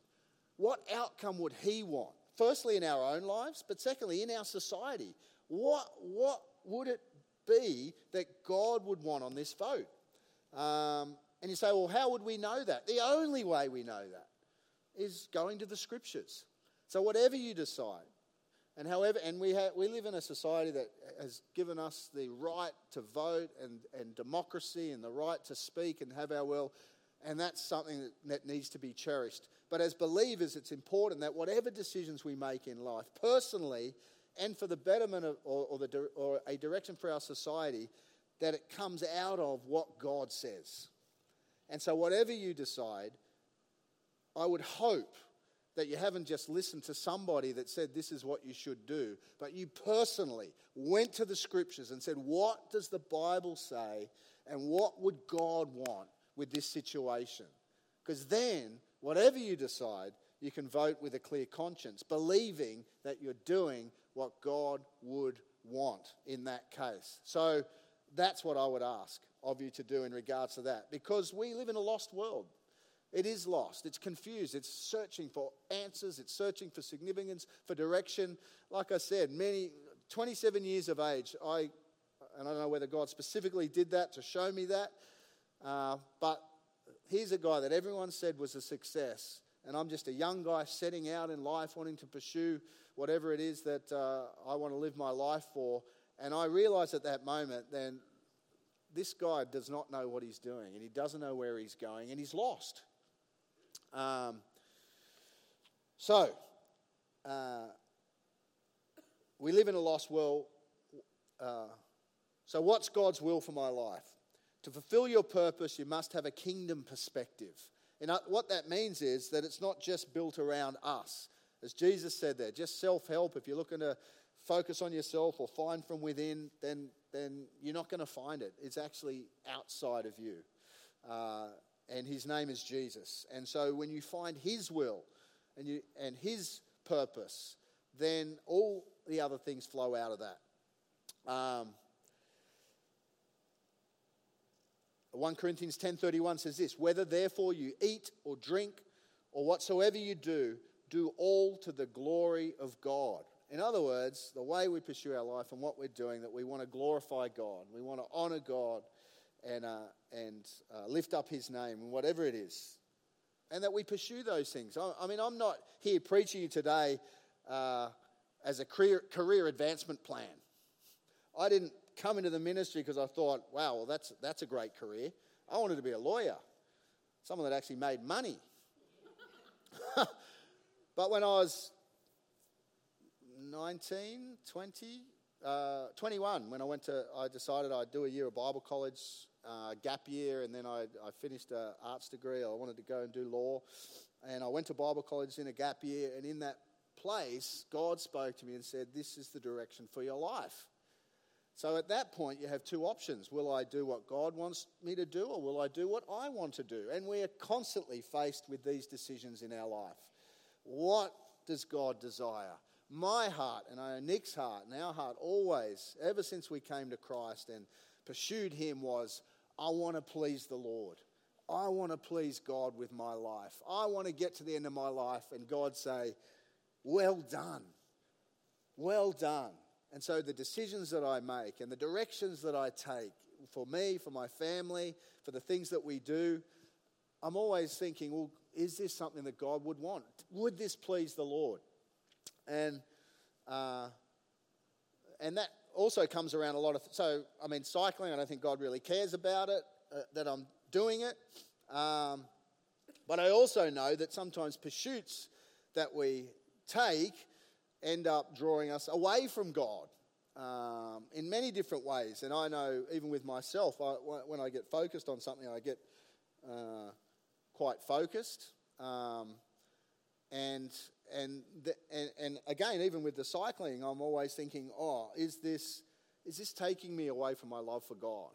What 0.56 0.80
outcome 0.94 1.38
would 1.38 1.54
He 1.60 1.82
want? 1.82 2.14
Firstly 2.36 2.76
in 2.76 2.84
our 2.84 3.14
own 3.14 3.22
lives, 3.22 3.64
but 3.66 3.80
secondly 3.80 4.22
in 4.22 4.30
our 4.30 4.44
society. 4.44 5.14
What, 5.48 5.86
what 6.00 6.40
would 6.64 6.88
it 6.88 7.00
be 7.46 7.92
that 8.12 8.26
God 8.46 8.84
would 8.86 9.02
want 9.02 9.24
on 9.24 9.34
this 9.34 9.54
vote? 9.54 9.88
Um, 10.56 11.16
and 11.40 11.50
you 11.50 11.56
say, 11.56 11.68
well, 11.72 11.88
how 11.88 12.10
would 12.10 12.22
we 12.22 12.36
know 12.36 12.64
that? 12.64 12.86
The 12.86 13.00
only 13.02 13.44
way 13.44 13.68
we 13.68 13.82
know 13.82 14.02
that 14.12 14.28
is 14.94 15.28
going 15.32 15.58
to 15.58 15.66
the 15.66 15.76
scriptures. 15.76 16.44
So 16.88 17.02
whatever 17.02 17.36
you 17.36 17.54
decide, 17.54 18.04
and 18.76 18.88
however, 18.88 19.18
and 19.24 19.40
we, 19.40 19.50
have, 19.50 19.72
we 19.76 19.88
live 19.88 20.06
in 20.06 20.14
a 20.14 20.20
society 20.20 20.70
that 20.70 20.88
has 21.20 21.42
given 21.54 21.78
us 21.78 22.08
the 22.14 22.28
right 22.30 22.72
to 22.92 23.02
vote 23.02 23.50
and, 23.62 23.80
and 23.98 24.14
democracy 24.14 24.90
and 24.90 25.02
the 25.02 25.10
right 25.10 25.42
to 25.46 25.54
speak 25.54 26.00
and 26.00 26.12
have 26.12 26.32
our 26.32 26.44
will, 26.44 26.72
and 27.24 27.38
that's 27.38 27.62
something 27.62 28.00
that, 28.00 28.12
that 28.26 28.46
needs 28.46 28.68
to 28.70 28.78
be 28.78 28.92
cherished. 28.92 29.48
But 29.72 29.80
as 29.80 29.94
believers, 29.94 30.54
it's 30.54 30.70
important 30.70 31.22
that 31.22 31.34
whatever 31.34 31.70
decisions 31.70 32.26
we 32.26 32.36
make 32.36 32.66
in 32.66 32.84
life, 32.84 33.06
personally 33.22 33.94
and 34.38 34.54
for 34.54 34.66
the 34.66 34.76
betterment 34.76 35.24
of, 35.24 35.38
or, 35.44 35.64
or, 35.64 35.78
the, 35.78 36.10
or 36.14 36.42
a 36.46 36.58
direction 36.58 36.94
for 36.94 37.10
our 37.10 37.20
society, 37.20 37.88
that 38.38 38.52
it 38.52 38.70
comes 38.76 39.02
out 39.18 39.38
of 39.38 39.60
what 39.66 39.98
God 39.98 40.30
says. 40.30 40.88
And 41.70 41.80
so, 41.80 41.94
whatever 41.94 42.32
you 42.32 42.52
decide, 42.52 43.12
I 44.36 44.44
would 44.44 44.60
hope 44.60 45.14
that 45.74 45.88
you 45.88 45.96
haven't 45.96 46.26
just 46.26 46.50
listened 46.50 46.82
to 46.82 46.94
somebody 46.94 47.52
that 47.52 47.70
said 47.70 47.94
this 47.94 48.12
is 48.12 48.26
what 48.26 48.44
you 48.44 48.52
should 48.52 48.84
do, 48.84 49.16
but 49.40 49.54
you 49.54 49.66
personally 49.66 50.52
went 50.74 51.14
to 51.14 51.24
the 51.24 51.34
scriptures 51.34 51.92
and 51.92 52.02
said, 52.02 52.16
What 52.18 52.70
does 52.70 52.88
the 52.88 53.00
Bible 53.10 53.56
say, 53.56 54.10
and 54.46 54.60
what 54.68 55.00
would 55.00 55.16
God 55.26 55.68
want 55.72 56.10
with 56.36 56.52
this 56.52 56.66
situation? 56.66 57.46
Because 58.04 58.26
then 58.26 58.72
whatever 59.02 59.36
you 59.36 59.56
decide, 59.56 60.12
you 60.40 60.50
can 60.50 60.68
vote 60.68 60.96
with 61.02 61.14
a 61.14 61.18
clear 61.18 61.44
conscience, 61.44 62.02
believing 62.02 62.84
that 63.04 63.20
you're 63.20 63.34
doing 63.44 63.90
what 64.14 64.40
God 64.40 64.80
would 65.02 65.38
want 65.64 66.14
in 66.26 66.44
that 66.44 66.70
case. 66.70 67.18
So 67.24 67.62
that's 68.16 68.44
what 68.44 68.56
I 68.56 68.66
would 68.66 68.82
ask 68.82 69.20
of 69.42 69.60
you 69.60 69.70
to 69.70 69.82
do 69.82 70.04
in 70.04 70.12
regards 70.12 70.54
to 70.54 70.62
that, 70.62 70.86
because 70.90 71.34
we 71.34 71.52
live 71.54 71.68
in 71.68 71.76
a 71.76 71.80
lost 71.80 72.14
world. 72.14 72.46
It 73.12 73.26
is 73.26 73.46
lost. 73.46 73.84
It's 73.84 73.98
confused. 73.98 74.54
It's 74.54 74.72
searching 74.72 75.28
for 75.28 75.50
answers. 75.70 76.18
It's 76.18 76.32
searching 76.32 76.70
for 76.70 76.80
significance, 76.80 77.46
for 77.66 77.74
direction. 77.74 78.38
Like 78.70 78.90
I 78.90 78.96
said, 78.96 79.30
many 79.30 79.70
27 80.08 80.64
years 80.64 80.88
of 80.88 80.98
age. 80.98 81.36
I 81.44 81.68
and 82.38 82.48
I 82.48 82.52
don't 82.52 82.60
know 82.60 82.68
whether 82.68 82.86
God 82.86 83.08
specifically 83.08 83.68
did 83.68 83.90
that 83.90 84.12
to 84.14 84.22
show 84.22 84.50
me 84.52 84.64
that, 84.66 84.88
uh, 85.64 85.98
but 86.20 86.40
here's 87.12 87.30
a 87.30 87.38
guy 87.38 87.60
that 87.60 87.72
everyone 87.72 88.10
said 88.10 88.38
was 88.38 88.54
a 88.54 88.60
success, 88.60 89.40
and 89.66 89.76
I'm 89.76 89.90
just 89.90 90.08
a 90.08 90.12
young 90.12 90.42
guy 90.42 90.64
setting 90.64 91.10
out 91.10 91.28
in 91.28 91.44
life 91.44 91.76
wanting 91.76 91.96
to 91.98 92.06
pursue 92.06 92.58
whatever 92.94 93.34
it 93.34 93.40
is 93.40 93.60
that 93.62 93.92
uh, 93.92 94.50
I 94.50 94.54
want 94.54 94.72
to 94.72 94.78
live 94.78 94.96
my 94.96 95.10
life 95.10 95.44
for. 95.52 95.82
And 96.18 96.32
I 96.32 96.46
realized 96.46 96.94
at 96.94 97.02
that 97.04 97.24
moment, 97.24 97.66
then 97.70 97.98
this 98.94 99.12
guy 99.12 99.44
does 99.50 99.68
not 99.68 99.90
know 99.90 100.08
what 100.08 100.22
he's 100.22 100.38
doing, 100.38 100.74
and 100.74 100.82
he 100.82 100.88
doesn't 100.88 101.20
know 101.20 101.34
where 101.34 101.58
he's 101.58 101.74
going, 101.74 102.10
and 102.10 102.18
he's 102.18 102.32
lost. 102.32 102.80
Um, 103.92 104.36
so, 105.98 106.30
uh, 107.26 107.66
we 109.38 109.52
live 109.52 109.68
in 109.68 109.74
a 109.74 109.80
lost 109.80 110.10
world. 110.10 110.46
Uh, 111.38 111.66
so, 112.46 112.62
what's 112.62 112.88
God's 112.88 113.20
will 113.20 113.40
for 113.40 113.52
my 113.52 113.68
life? 113.68 114.02
To 114.62 114.70
fulfill 114.70 115.08
your 115.08 115.24
purpose, 115.24 115.78
you 115.78 115.84
must 115.84 116.12
have 116.12 116.24
a 116.24 116.30
kingdom 116.30 116.84
perspective. 116.88 117.56
And 118.00 118.10
what 118.26 118.48
that 118.48 118.68
means 118.68 119.02
is 119.02 119.28
that 119.30 119.44
it's 119.44 119.60
not 119.60 119.80
just 119.80 120.12
built 120.12 120.38
around 120.38 120.76
us. 120.82 121.28
As 121.62 121.72
Jesus 121.72 122.18
said 122.18 122.38
there, 122.38 122.50
just 122.50 122.80
self 122.80 123.06
help. 123.06 123.36
If 123.36 123.46
you're 123.46 123.56
looking 123.56 123.80
to 123.80 123.96
focus 124.44 124.82
on 124.82 124.92
yourself 124.92 125.38
or 125.38 125.46
find 125.46 125.84
from 125.84 126.00
within, 126.00 126.50
then, 126.60 126.88
then 127.12 127.46
you're 127.60 127.74
not 127.74 127.88
going 127.88 128.00
to 128.00 128.06
find 128.06 128.42
it. 128.42 128.54
It's 128.60 128.76
actually 128.76 129.26
outside 129.48 130.06
of 130.06 130.14
you. 130.18 130.38
Uh, 131.08 131.48
and 131.88 132.06
his 132.06 132.26
name 132.26 132.50
is 132.50 132.62
Jesus. 132.62 133.26
And 133.32 133.46
so 133.46 133.74
when 133.74 133.90
you 133.90 134.00
find 134.00 134.36
his 134.36 134.70
will 134.70 135.04
and, 135.56 135.66
you, 135.66 135.80
and 136.00 136.16
his 136.16 136.60
purpose, 136.84 137.56
then 137.98 138.38
all 138.46 138.84
the 139.06 139.20
other 139.20 139.38
things 139.38 139.66
flow 139.66 139.94
out 139.94 140.12
of 140.12 140.18
that. 140.20 141.30
Um, 141.30 141.68
1 145.12 145.34
Corinthians 145.36 145.76
10:31 145.76 146.38
says 146.38 146.56
this, 146.56 146.78
whether 146.78 147.04
therefore 147.04 147.52
you 147.52 147.72
eat 147.80 148.10
or 148.24 148.36
drink 148.36 148.82
or 149.30 149.44
whatsoever 149.44 149.98
you 149.98 150.14
do, 150.14 150.56
do 150.90 151.12
all 151.16 151.56
to 151.58 151.72
the 151.72 151.86
glory 151.86 152.54
of 152.58 152.80
God. 152.80 153.24
In 153.50 153.60
other 153.60 153.82
words, 153.82 154.32
the 154.34 154.42
way 154.42 154.68
we 154.68 154.80
pursue 154.80 155.14
our 155.14 155.22
life 155.22 155.52
and 155.52 155.60
what 155.60 155.78
we're 155.78 155.88
doing, 155.88 156.22
that 156.22 156.32
we 156.32 156.44
want 156.44 156.62
to 156.62 156.66
glorify 156.66 157.28
God, 157.28 157.66
we 157.72 157.82
want 157.82 158.00
to 158.00 158.06
honor 158.12 158.40
God 158.40 158.82
and, 159.44 159.64
uh, 159.64 159.88
and 160.12 160.46
uh, 160.74 160.86
lift 160.86 161.12
up 161.12 161.28
His 161.28 161.50
name, 161.50 161.90
whatever 161.90 162.26
it 162.26 162.34
is, 162.34 162.78
and 163.50 163.62
that 163.62 163.72
we 163.72 163.84
pursue 163.84 164.22
those 164.22 164.50
things. 164.50 164.78
I, 164.78 164.92
I 164.98 165.06
mean, 165.06 165.20
I'm 165.20 165.36
not 165.36 165.56
here 165.80 166.00
preaching 166.00 166.40
you 166.40 166.48
today 166.48 166.98
uh, 167.48 167.88
as 168.44 168.60
a 168.60 168.64
career, 168.64 169.02
career 169.10 169.48
advancement 169.48 170.02
plan. 170.02 170.24
I 171.38 171.48
didn't 171.48 171.72
come 172.00 172.18
into 172.18 172.30
the 172.30 172.38
ministry 172.38 172.82
because 172.82 172.98
I 172.98 173.06
thought, 173.06 173.42
wow, 173.52 173.76
well, 173.76 173.86
that's, 173.86 174.12
that's 174.20 174.42
a 174.42 174.46
great 174.46 174.74
career. 174.76 175.10
I 175.50 175.58
wanted 175.58 175.76
to 175.76 175.82
be 175.82 175.92
a 175.92 175.98
lawyer, 175.98 176.36
someone 177.22 177.48
that 177.48 177.56
actually 177.56 177.76
made 177.76 178.02
money. 178.02 178.38
but 180.96 181.10
when 181.10 181.22
I 181.22 181.26
was 181.26 181.70
19, 183.50 184.36
20, 184.50 185.02
uh, 185.44 185.86
21, 185.96 186.50
when 186.50 186.60
I 186.60 186.64
went 186.64 186.84
to, 186.84 187.04
I 187.16 187.28
decided 187.28 187.72
I'd 187.72 187.90
do 187.90 188.04
a 188.04 188.08
year 188.08 188.26
of 188.28 188.34
Bible 188.34 188.64
college, 188.66 189.00
uh, 189.46 189.74
gap 189.82 190.02
year, 190.06 190.42
and 190.42 190.54
then 190.54 190.66
I, 190.66 190.82
I 191.04 191.10
finished 191.20 191.50
an 191.50 191.72
arts 191.84 192.08
degree. 192.08 192.44
I 192.44 192.48
wanted 192.48 192.76
to 192.76 192.82
go 192.82 193.02
and 193.02 193.12
do 193.12 193.28
law. 193.28 193.60
And 194.22 194.44
I 194.44 194.48
went 194.48 194.68
to 194.68 194.74
Bible 194.74 195.02
college 195.02 195.38
in 195.38 195.48
a 195.48 195.52
gap 195.52 195.78
year, 195.82 196.10
and 196.16 196.24
in 196.24 196.38
that 196.40 196.56
place, 196.96 197.64
God 197.70 198.00
spoke 198.00 198.38
to 198.38 198.46
me 198.46 198.54
and 198.54 198.64
said, 198.64 198.88
This 198.94 199.16
is 199.16 199.28
the 199.28 199.40
direction 199.40 199.88
for 199.92 200.02
your 200.02 200.18
life. 200.18 200.66
So 201.54 201.76
at 201.76 201.88
that 201.88 202.12
point, 202.12 202.40
you 202.40 202.48
have 202.48 202.64
two 202.64 202.84
options. 202.84 203.30
Will 203.30 203.52
I 203.52 203.64
do 203.64 203.84
what 203.84 204.06
God 204.06 204.34
wants 204.34 204.66
me 204.82 204.94
to 204.94 205.04
do, 205.04 205.24
or 205.24 205.40
will 205.40 205.60
I 205.60 205.68
do 205.68 205.88
what 205.88 206.04
I 206.10 206.28
want 206.28 206.54
to 206.54 206.64
do? 206.64 206.86
And 206.92 207.06
we 207.06 207.22
are 207.22 207.28
constantly 207.38 208.00
faced 208.00 208.44
with 208.48 208.64
these 208.64 208.86
decisions 208.86 209.42
in 209.42 209.52
our 209.52 209.68
life. 209.68 209.96
What 210.64 211.12
does 211.46 211.64
God 211.64 212.00
desire? 212.00 212.56
My 212.90 213.28
heart, 213.28 213.64
and 213.70 213.80
I 213.80 213.94
know 213.94 214.00
Nick's 214.00 214.34
heart, 214.34 214.64
and 214.64 214.80
our 214.80 214.92
heart 214.92 215.16
always, 215.20 215.96
ever 216.02 216.22
since 216.22 216.50
we 216.50 216.60
came 216.60 216.90
to 216.90 216.96
Christ 216.96 217.48
and 217.48 217.66
pursued 218.06 218.52
Him, 218.52 218.80
was 218.80 219.22
I 219.58 219.68
want 219.70 219.96
to 219.96 220.02
please 220.02 220.46
the 220.46 220.56
Lord. 220.56 220.98
I 221.48 221.68
want 221.68 221.92
to 221.92 221.98
please 221.98 222.38
God 222.38 222.76
with 222.76 222.92
my 222.92 223.12
life. 223.12 223.54
I 223.68 223.86
want 223.86 224.06
to 224.06 224.12
get 224.12 224.34
to 224.36 224.44
the 224.44 224.56
end 224.56 224.66
of 224.66 224.72
my 224.72 224.88
life 224.88 225.24
and 225.32 225.46
God 225.46 225.76
say, 225.76 226.14
Well 226.82 227.24
done. 227.30 227.62
Well 228.76 229.12
done. 229.12 229.50
And 229.92 230.02
so 230.02 230.22
the 230.22 230.32
decisions 230.32 230.90
that 230.90 231.04
I 231.04 231.20
make 231.20 231.60
and 231.60 231.70
the 231.70 231.76
directions 231.76 232.40
that 232.42 232.54
I 232.54 232.70
take 232.70 233.12
for 233.52 233.66
me, 233.66 233.98
for 233.98 234.10
my 234.10 234.26
family, 234.26 234.94
for 235.22 235.30
the 235.32 235.40
things 235.40 235.68
that 235.70 235.84
we 235.84 235.98
do, 235.98 236.40
I'm 237.22 237.36
always 237.36 237.74
thinking, 237.74 238.10
well, 238.10 238.30
is 238.54 238.76
this 238.76 238.94
something 238.94 239.22
that 239.24 239.38
God 239.38 239.64
would 239.64 239.78
want? 239.78 240.04
Would 240.30 240.58
this 240.58 240.74
please 240.74 241.14
the 241.14 241.22
Lord? 241.22 241.60
And 242.48 242.80
uh, 243.46 243.88
and 245.20 245.36
that 245.36 245.48
also 245.74 246.06
comes 246.06 246.34
around 246.34 246.54
a 246.54 246.58
lot 246.58 246.74
of. 246.74 246.82
So 246.90 247.22
I 247.42 247.48
mean, 247.48 247.64
cycling. 247.64 248.12
I 248.12 248.16
don't 248.16 248.28
think 248.28 248.40
God 248.40 248.60
really 248.60 248.80
cares 248.80 249.14
about 249.14 249.48
it 249.48 249.62
uh, 249.94 250.00
that 250.14 250.26
I'm 250.26 250.46
doing 250.70 251.02
it. 251.02 251.16
Um, 251.74 252.24
but 253.06 253.20
I 253.20 253.30
also 253.30 253.70
know 253.70 253.94
that 253.94 254.12
sometimes 254.12 254.56
pursuits 254.56 255.28
that 255.74 255.94
we 255.94 256.26
take 256.66 257.26
end 257.82 258.06
up 258.06 258.36
drawing 258.36 258.70
us 258.70 258.88
away 258.90 259.28
from 259.28 259.52
God 259.52 259.88
um, 260.36 261.04
in 261.12 261.28
many 261.28 261.50
different 261.50 261.84
ways. 261.84 262.22
And 262.22 262.32
I 262.32 262.48
know, 262.48 262.82
even 262.92 263.10
with 263.10 263.24
myself, 263.24 263.76
I, 263.80 263.94
when 264.26 264.40
I 264.40 264.48
get 264.48 264.66
focused 264.70 265.08
on 265.08 265.20
something, 265.20 265.46
I 265.48 265.60
get 265.60 265.78
uh, 266.48 266.90
quite 267.52 267.80
focused. 267.86 268.52
Um, 268.80 269.34
and, 270.30 270.70
and, 271.14 271.42
the, 271.62 271.74
and, 271.92 272.10
and 272.20 272.38
again, 272.46 272.80
even 272.80 273.02
with 273.02 273.16
the 273.16 273.24
cycling, 273.24 273.82
I'm 273.82 274.00
always 274.00 274.32
thinking, 274.34 274.70
oh, 274.78 275.10
is 275.16 275.38
this, 275.38 275.82
is 276.24 276.38
this 276.38 276.52
taking 276.52 276.96
me 276.96 277.08
away 277.08 277.34
from 277.34 277.50
my 277.50 277.58
love 277.58 277.84
for 277.86 277.94
God? 277.94 278.30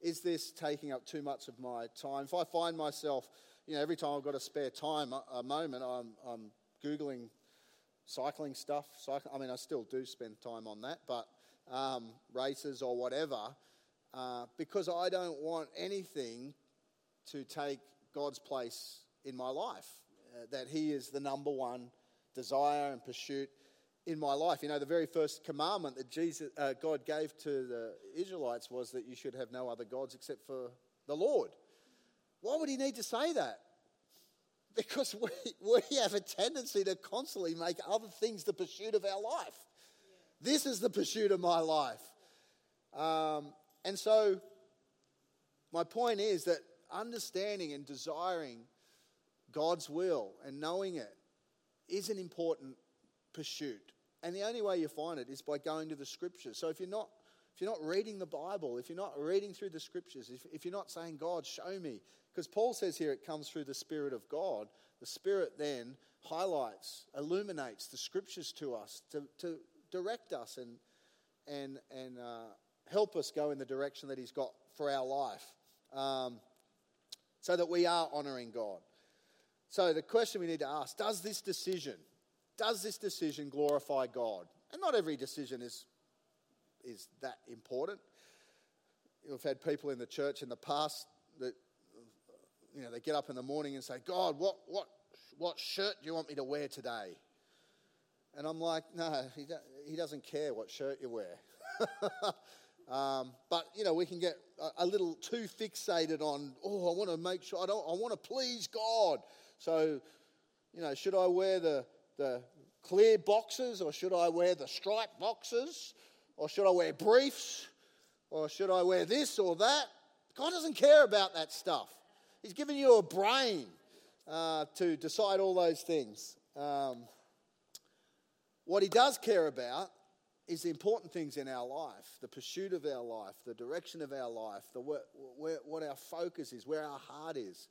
Is 0.00 0.20
this 0.20 0.52
taking 0.52 0.92
up 0.92 1.06
too 1.06 1.22
much 1.22 1.48
of 1.48 1.58
my 1.58 1.86
time? 2.00 2.24
If 2.24 2.34
I 2.34 2.44
find 2.44 2.76
myself, 2.76 3.28
you 3.66 3.74
know, 3.74 3.80
every 3.80 3.96
time 3.96 4.16
I've 4.16 4.24
got 4.24 4.34
a 4.34 4.40
spare 4.40 4.70
time, 4.70 5.12
a, 5.12 5.22
a 5.34 5.42
moment, 5.42 5.82
I'm, 5.82 6.08
I'm 6.26 6.50
Googling 6.84 7.28
cycling 8.06 8.54
stuff. 8.54 8.86
I 9.32 9.38
mean, 9.38 9.50
I 9.50 9.56
still 9.56 9.84
do 9.84 10.06
spend 10.06 10.40
time 10.40 10.66
on 10.66 10.80
that, 10.82 10.98
but 11.06 11.26
um, 11.70 12.10
races 12.32 12.80
or 12.80 12.96
whatever, 12.96 13.54
uh, 14.14 14.46
because 14.56 14.88
I 14.88 15.08
don't 15.08 15.38
want 15.40 15.68
anything 15.76 16.54
to 17.32 17.44
take 17.44 17.80
God's 18.14 18.38
place 18.38 19.00
in 19.24 19.36
my 19.36 19.48
life. 19.48 19.86
Uh, 20.34 20.46
that 20.50 20.68
He 20.68 20.92
is 20.92 21.10
the 21.10 21.20
number 21.20 21.50
one 21.50 21.90
desire 22.34 22.92
and 22.92 23.04
pursuit 23.04 23.48
in 24.06 24.18
my 24.20 24.34
life. 24.34 24.62
You 24.62 24.68
know, 24.68 24.78
the 24.78 24.86
very 24.86 25.06
first 25.06 25.44
commandment 25.44 25.96
that 25.96 26.10
Jesus, 26.10 26.50
uh, 26.56 26.74
God 26.80 27.04
gave 27.04 27.36
to 27.38 27.66
the 27.66 27.94
Israelites 28.14 28.70
was 28.70 28.92
that 28.92 29.06
you 29.06 29.16
should 29.16 29.34
have 29.34 29.50
no 29.50 29.68
other 29.68 29.84
gods 29.84 30.14
except 30.14 30.46
for 30.46 30.70
the 31.06 31.16
Lord. 31.16 31.50
Why 32.40 32.56
would 32.58 32.68
He 32.68 32.76
need 32.76 32.94
to 32.96 33.02
say 33.02 33.32
that? 33.32 33.60
Because 34.76 35.14
we, 35.14 35.30
we 35.60 35.96
have 36.02 36.14
a 36.14 36.20
tendency 36.20 36.84
to 36.84 36.96
constantly 36.96 37.54
make 37.54 37.76
other 37.88 38.08
things 38.08 38.44
the 38.44 38.52
pursuit 38.52 38.94
of 38.94 39.04
our 39.04 39.20
life. 39.20 39.58
This 40.40 40.66
is 40.66 40.80
the 40.80 40.90
pursuit 40.90 41.32
of 41.32 41.40
my 41.40 41.60
life. 41.60 42.02
Um, 42.94 43.52
and 43.84 43.98
so, 43.98 44.40
my 45.72 45.82
point 45.82 46.20
is 46.20 46.44
that 46.44 46.58
understanding 46.90 47.72
and 47.72 47.86
desiring 47.86 48.60
God's 49.52 49.88
will 49.88 50.32
and 50.44 50.60
knowing 50.60 50.96
it 50.96 51.14
is 51.88 52.10
an 52.10 52.18
important 52.18 52.76
pursuit. 53.32 53.92
And 54.22 54.34
the 54.34 54.42
only 54.42 54.62
way 54.62 54.78
you 54.78 54.88
find 54.88 55.18
it 55.18 55.28
is 55.28 55.42
by 55.42 55.58
going 55.58 55.88
to 55.88 55.96
the 55.96 56.06
scriptures. 56.06 56.58
So 56.58 56.68
if 56.68 56.80
you're 56.80 56.88
not 56.88 57.08
if 57.54 57.62
you're 57.62 57.70
not 57.70 57.82
reading 57.82 58.18
the 58.18 58.26
Bible, 58.26 58.76
if 58.76 58.90
you're 58.90 58.98
not 58.98 59.14
reading 59.18 59.54
through 59.54 59.70
the 59.70 59.80
scriptures, 59.80 60.28
if, 60.28 60.42
if 60.52 60.66
you're 60.66 60.72
not 60.72 60.90
saying, 60.90 61.16
God, 61.16 61.46
show 61.46 61.80
me, 61.80 62.02
because 62.36 62.46
Paul 62.46 62.74
says 62.74 62.98
here 62.98 63.12
it 63.12 63.24
comes 63.24 63.48
through 63.48 63.64
the 63.64 63.72
Spirit 63.72 64.12
of 64.12 64.28
God, 64.28 64.68
the 65.00 65.06
Spirit 65.06 65.52
then 65.56 65.96
highlights, 66.20 67.06
illuminates 67.16 67.86
the 67.86 67.96
scriptures 67.96 68.52
to 68.52 68.74
us 68.74 69.00
to, 69.10 69.22
to 69.38 69.56
direct 69.90 70.34
us 70.34 70.58
and, 70.58 70.76
and, 71.48 71.78
and 71.90 72.18
uh, 72.18 72.48
help 72.92 73.16
us 73.16 73.32
go 73.34 73.52
in 73.52 73.58
the 73.58 73.64
direction 73.64 74.06
that 74.10 74.18
He's 74.18 74.32
got 74.32 74.52
for 74.76 74.90
our 74.90 75.06
life 75.06 75.44
um, 75.94 76.38
so 77.40 77.56
that 77.56 77.70
we 77.70 77.86
are 77.86 78.06
honoring 78.12 78.50
God. 78.50 78.80
So 79.70 79.94
the 79.94 80.02
question 80.02 80.42
we 80.42 80.46
need 80.46 80.60
to 80.60 80.68
ask 80.68 80.98
does 80.98 81.22
this 81.22 81.40
decision, 81.40 81.96
does 82.58 82.82
this 82.82 82.98
decision 82.98 83.48
glorify 83.48 84.08
God? 84.08 84.44
And 84.74 84.82
not 84.82 84.94
every 84.94 85.16
decision 85.16 85.62
is 85.62 85.86
is 86.84 87.08
that 87.22 87.38
important. 87.50 87.98
We've 89.28 89.42
had 89.42 89.60
people 89.62 89.88
in 89.88 89.98
the 89.98 90.06
church 90.06 90.42
in 90.42 90.50
the 90.50 90.56
past 90.56 91.06
that, 91.40 91.54
you 92.76 92.82
know, 92.82 92.90
they 92.90 93.00
get 93.00 93.14
up 93.14 93.30
in 93.30 93.36
the 93.36 93.42
morning 93.42 93.74
and 93.74 93.82
say, 93.82 93.94
God, 94.06 94.38
what, 94.38 94.56
what, 94.66 94.86
what 95.38 95.58
shirt 95.58 95.94
do 96.02 96.06
you 96.06 96.14
want 96.14 96.28
me 96.28 96.34
to 96.34 96.44
wear 96.44 96.68
today? 96.68 97.16
And 98.36 98.46
I'm 98.46 98.60
like, 98.60 98.84
no, 98.94 99.24
he, 99.34 99.46
do, 99.46 99.54
he 99.88 99.96
doesn't 99.96 100.22
care 100.22 100.52
what 100.52 100.70
shirt 100.70 100.98
you 101.00 101.08
wear. 101.08 101.38
um, 102.94 103.32
but, 103.48 103.64
you 103.74 103.82
know, 103.82 103.94
we 103.94 104.04
can 104.04 104.20
get 104.20 104.34
a, 104.60 104.84
a, 104.84 104.86
little 104.86 105.14
too 105.14 105.48
fixated 105.58 106.20
on, 106.20 106.52
oh, 106.62 106.92
I 106.92 106.96
want 106.96 107.08
to 107.08 107.16
make 107.16 107.42
sure, 107.42 107.62
I, 107.62 107.66
don't, 107.66 107.82
I 107.88 107.92
want 107.92 108.12
to 108.12 108.28
please 108.28 108.66
God. 108.66 109.20
So, 109.58 109.98
you 110.74 110.82
know, 110.82 110.94
should 110.94 111.14
I 111.14 111.26
wear 111.26 111.58
the, 111.58 111.86
the 112.18 112.42
clear 112.82 113.16
boxes 113.16 113.80
or 113.80 113.90
should 113.90 114.12
I 114.12 114.28
wear 114.28 114.54
the 114.54 114.68
striped 114.68 115.18
boxes? 115.18 115.94
Or 116.36 116.50
should 116.50 116.68
I 116.68 116.70
wear 116.72 116.92
briefs? 116.92 117.68
Or 118.28 118.50
should 118.50 118.68
I 118.68 118.82
wear 118.82 119.06
this 119.06 119.38
or 119.38 119.56
that? 119.56 119.84
God 120.36 120.50
doesn't 120.50 120.76
care 120.76 121.04
about 121.04 121.32
that 121.32 121.50
stuff. 121.50 121.88
He's 122.42 122.52
given 122.52 122.76
you 122.76 122.98
a 122.98 123.02
brain 123.02 123.66
uh, 124.28 124.66
to 124.76 124.96
decide 124.96 125.40
all 125.40 125.54
those 125.54 125.82
things. 125.82 126.36
Um, 126.56 127.04
what 128.64 128.82
He 128.82 128.88
does 128.88 129.18
care 129.18 129.46
about 129.46 129.90
is 130.48 130.62
the 130.62 130.70
important 130.70 131.12
things 131.12 131.36
in 131.36 131.48
our 131.48 131.66
life 131.66 132.06
the 132.20 132.28
pursuit 132.28 132.72
of 132.72 132.84
our 132.84 133.02
life, 133.02 133.34
the 133.44 133.54
direction 133.54 134.02
of 134.02 134.12
our 134.12 134.30
life, 134.30 134.62
the, 134.72 134.80
where, 134.80 135.00
where, 135.36 135.58
what 135.64 135.82
our 135.82 135.96
focus 135.96 136.52
is, 136.52 136.66
where 136.66 136.84
our 136.84 136.98
heart 136.98 137.36
is. 137.36 137.68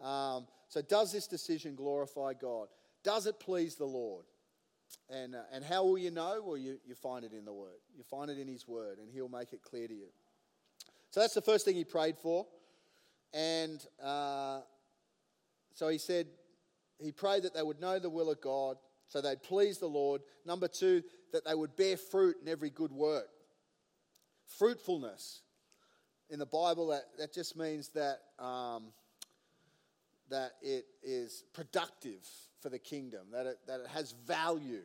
Um, 0.00 0.46
so, 0.68 0.82
does 0.82 1.12
this 1.12 1.26
decision 1.26 1.74
glorify 1.74 2.34
God? 2.34 2.68
Does 3.02 3.26
it 3.26 3.40
please 3.40 3.76
the 3.76 3.86
Lord? 3.86 4.24
And, 5.10 5.34
uh, 5.34 5.42
and 5.52 5.64
how 5.64 5.84
will 5.84 5.98
you 5.98 6.10
know? 6.10 6.42
Well, 6.44 6.56
you, 6.56 6.78
you 6.86 6.94
find 6.94 7.24
it 7.24 7.32
in 7.32 7.44
the 7.44 7.52
Word. 7.52 7.78
You 7.96 8.04
find 8.04 8.30
it 8.30 8.38
in 8.38 8.48
His 8.48 8.66
Word, 8.68 8.98
and 8.98 9.10
He'll 9.12 9.28
make 9.28 9.52
it 9.52 9.62
clear 9.62 9.88
to 9.88 9.94
you. 9.94 10.08
So 11.10 11.20
that's 11.20 11.34
the 11.34 11.42
first 11.42 11.64
thing 11.64 11.74
he 11.74 11.84
prayed 11.84 12.18
for. 12.18 12.46
And 13.32 13.84
uh, 14.02 14.60
so 15.74 15.88
he 15.88 15.98
said, 15.98 16.26
he 16.98 17.12
prayed 17.12 17.44
that 17.44 17.54
they 17.54 17.62
would 17.62 17.80
know 17.80 17.98
the 17.98 18.10
will 18.10 18.30
of 18.30 18.40
God, 18.40 18.76
so 19.06 19.20
they'd 19.20 19.42
please 19.42 19.78
the 19.78 19.86
Lord. 19.86 20.22
Number 20.44 20.68
two, 20.68 21.02
that 21.32 21.44
they 21.44 21.54
would 21.54 21.76
bear 21.76 21.96
fruit 21.96 22.36
in 22.42 22.48
every 22.48 22.70
good 22.70 22.92
work. 22.92 23.28
Fruitfulness. 24.58 25.42
In 26.30 26.38
the 26.38 26.46
Bible, 26.46 26.88
that, 26.88 27.04
that 27.18 27.32
just 27.32 27.56
means 27.56 27.88
that, 27.90 28.20
um, 28.38 28.92
that 30.28 30.52
it 30.60 30.86
is 31.02 31.44
productive 31.54 32.26
for 32.60 32.68
the 32.68 32.78
kingdom, 32.78 33.28
that 33.32 33.46
it, 33.46 33.58
that 33.66 33.80
it 33.80 33.86
has 33.86 34.12
value. 34.26 34.82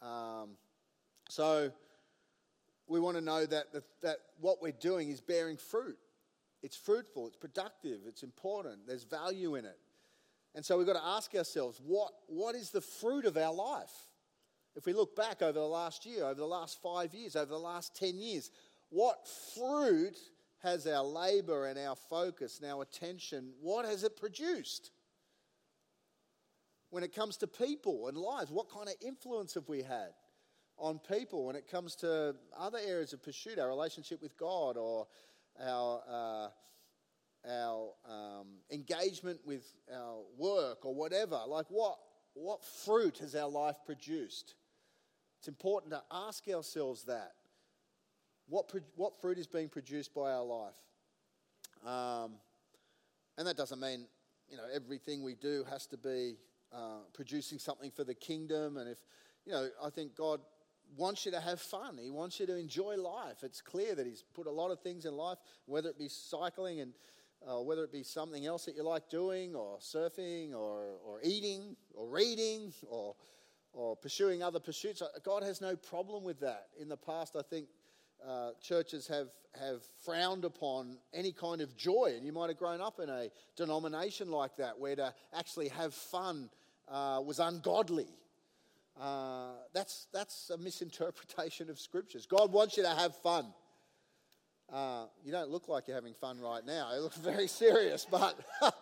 Um, 0.00 0.50
so 1.28 1.70
we 2.86 3.00
want 3.00 3.16
to 3.16 3.20
know 3.20 3.44
that, 3.44 3.72
the, 3.72 3.82
that 4.02 4.18
what 4.40 4.62
we're 4.62 4.72
doing 4.72 5.10
is 5.10 5.20
bearing 5.20 5.56
fruit. 5.56 5.98
It's 6.62 6.76
fruitful, 6.76 7.26
it's 7.26 7.36
productive, 7.36 8.00
it's 8.06 8.22
important, 8.22 8.86
there's 8.86 9.04
value 9.04 9.54
in 9.54 9.64
it. 9.64 9.78
And 10.54 10.64
so 10.64 10.78
we've 10.78 10.86
got 10.86 10.94
to 10.94 11.04
ask 11.04 11.34
ourselves 11.34 11.80
what, 11.84 12.12
what 12.28 12.54
is 12.54 12.70
the 12.70 12.80
fruit 12.80 13.26
of 13.26 13.36
our 13.36 13.52
life? 13.52 13.92
If 14.74 14.86
we 14.86 14.92
look 14.92 15.14
back 15.14 15.42
over 15.42 15.52
the 15.52 15.60
last 15.60 16.06
year, 16.06 16.24
over 16.24 16.34
the 16.34 16.46
last 16.46 16.80
five 16.82 17.14
years, 17.14 17.36
over 17.36 17.50
the 17.50 17.58
last 17.58 17.94
10 17.96 18.18
years, 18.18 18.50
what 18.90 19.26
fruit 19.54 20.16
has 20.62 20.86
our 20.86 21.02
labor 21.02 21.66
and 21.66 21.78
our 21.78 21.96
focus 21.96 22.60
and 22.60 22.70
our 22.70 22.82
attention, 22.82 23.52
what 23.60 23.84
has 23.84 24.04
it 24.04 24.16
produced? 24.16 24.90
When 26.90 27.02
it 27.02 27.14
comes 27.14 27.36
to 27.38 27.46
people 27.46 28.08
and 28.08 28.16
lives, 28.16 28.50
what 28.50 28.70
kind 28.70 28.88
of 28.88 28.94
influence 29.06 29.54
have 29.54 29.68
we 29.68 29.82
had 29.82 30.12
on 30.78 30.98
people 30.98 31.46
when 31.46 31.56
it 31.56 31.70
comes 31.70 31.94
to 31.96 32.34
other 32.58 32.78
areas 32.86 33.12
of 33.12 33.22
pursuit, 33.22 33.58
our 33.58 33.68
relationship 33.68 34.22
with 34.22 34.36
God 34.36 34.76
or 34.76 35.06
our, 35.62 36.02
uh, 36.08 36.48
our 37.48 37.92
um, 38.08 38.46
engagement 38.70 39.40
with 39.44 39.72
our 39.92 40.22
work 40.36 40.84
or 40.84 40.94
whatever. 40.94 41.40
Like, 41.46 41.66
what, 41.68 41.98
what 42.34 42.64
fruit 42.64 43.18
has 43.18 43.34
our 43.34 43.48
life 43.48 43.76
produced? 43.84 44.54
It's 45.38 45.48
important 45.48 45.92
to 45.92 46.02
ask 46.10 46.46
ourselves 46.48 47.04
that. 47.04 47.32
What, 48.48 48.72
what 48.94 49.20
fruit 49.20 49.38
is 49.38 49.46
being 49.46 49.68
produced 49.68 50.14
by 50.14 50.32
our 50.32 50.44
life? 50.44 50.74
Um, 51.84 52.32
and 53.36 53.46
that 53.46 53.56
doesn't 53.56 53.80
mean, 53.80 54.06
you 54.48 54.56
know, 54.56 54.64
everything 54.72 55.22
we 55.22 55.34
do 55.34 55.64
has 55.68 55.86
to 55.88 55.96
be 55.96 56.36
uh, 56.72 57.00
producing 57.12 57.58
something 57.58 57.90
for 57.90 58.04
the 58.04 58.14
kingdom. 58.14 58.76
And 58.76 58.88
if, 58.88 58.98
you 59.44 59.52
know, 59.52 59.68
I 59.84 59.90
think 59.90 60.16
God 60.16 60.40
wants 60.96 61.24
you 61.24 61.32
to 61.32 61.40
have 61.40 61.60
fun. 61.60 61.98
He 61.98 62.10
wants 62.10 62.38
you 62.40 62.46
to 62.46 62.56
enjoy 62.56 62.96
life. 62.96 63.42
It's 63.42 63.60
clear 63.60 63.94
that 63.94 64.06
He's 64.06 64.24
put 64.34 64.46
a 64.46 64.50
lot 64.50 64.70
of 64.70 64.80
things 64.80 65.04
in 65.04 65.14
life, 65.14 65.38
whether 65.66 65.88
it 65.88 65.98
be 65.98 66.08
cycling 66.08 66.80
and 66.80 66.92
uh, 67.46 67.60
whether 67.60 67.84
it 67.84 67.92
be 67.92 68.02
something 68.02 68.46
else 68.46 68.64
that 68.64 68.76
you 68.76 68.82
like 68.82 69.08
doing, 69.08 69.54
or 69.54 69.78
surfing, 69.78 70.54
or, 70.54 70.96
or 71.04 71.20
eating, 71.22 71.76
or 71.94 72.08
reading, 72.08 72.72
or, 72.88 73.14
or 73.72 73.94
pursuing 73.94 74.42
other 74.42 74.58
pursuits. 74.58 75.02
Uh, 75.02 75.08
God 75.22 75.42
has 75.42 75.60
no 75.60 75.76
problem 75.76 76.24
with 76.24 76.40
that. 76.40 76.68
In 76.80 76.88
the 76.88 76.96
past, 76.96 77.36
I 77.36 77.42
think 77.42 77.68
uh, 78.26 78.50
churches 78.60 79.06
have, 79.08 79.28
have 79.60 79.82
frowned 80.04 80.44
upon 80.44 80.96
any 81.12 81.32
kind 81.32 81.60
of 81.60 81.76
joy, 81.76 82.14
and 82.16 82.24
you 82.24 82.32
might 82.32 82.48
have 82.48 82.58
grown 82.58 82.80
up 82.80 83.00
in 83.00 83.08
a 83.08 83.28
denomination 83.56 84.30
like 84.30 84.56
that 84.56 84.78
where 84.78 84.96
to 84.96 85.14
actually 85.36 85.68
have 85.68 85.94
fun 85.94 86.50
uh, 86.88 87.20
was 87.24 87.38
ungodly. 87.38 88.08
Uh, 89.00 89.52
that's, 89.74 90.06
that's 90.12 90.50
a 90.50 90.58
misinterpretation 90.58 91.68
of 91.68 91.78
scriptures. 91.78 92.26
God 92.26 92.52
wants 92.52 92.76
you 92.76 92.82
to 92.82 92.88
have 92.88 93.14
fun. 93.16 93.46
Uh, 94.72 95.04
you 95.22 95.30
don't 95.30 95.50
look 95.50 95.68
like 95.68 95.86
you're 95.86 95.94
having 95.94 96.14
fun 96.14 96.40
right 96.40 96.64
now. 96.64 96.92
You 96.94 97.00
look 97.00 97.14
very 97.14 97.46
serious, 97.46 98.06
but 98.10 98.38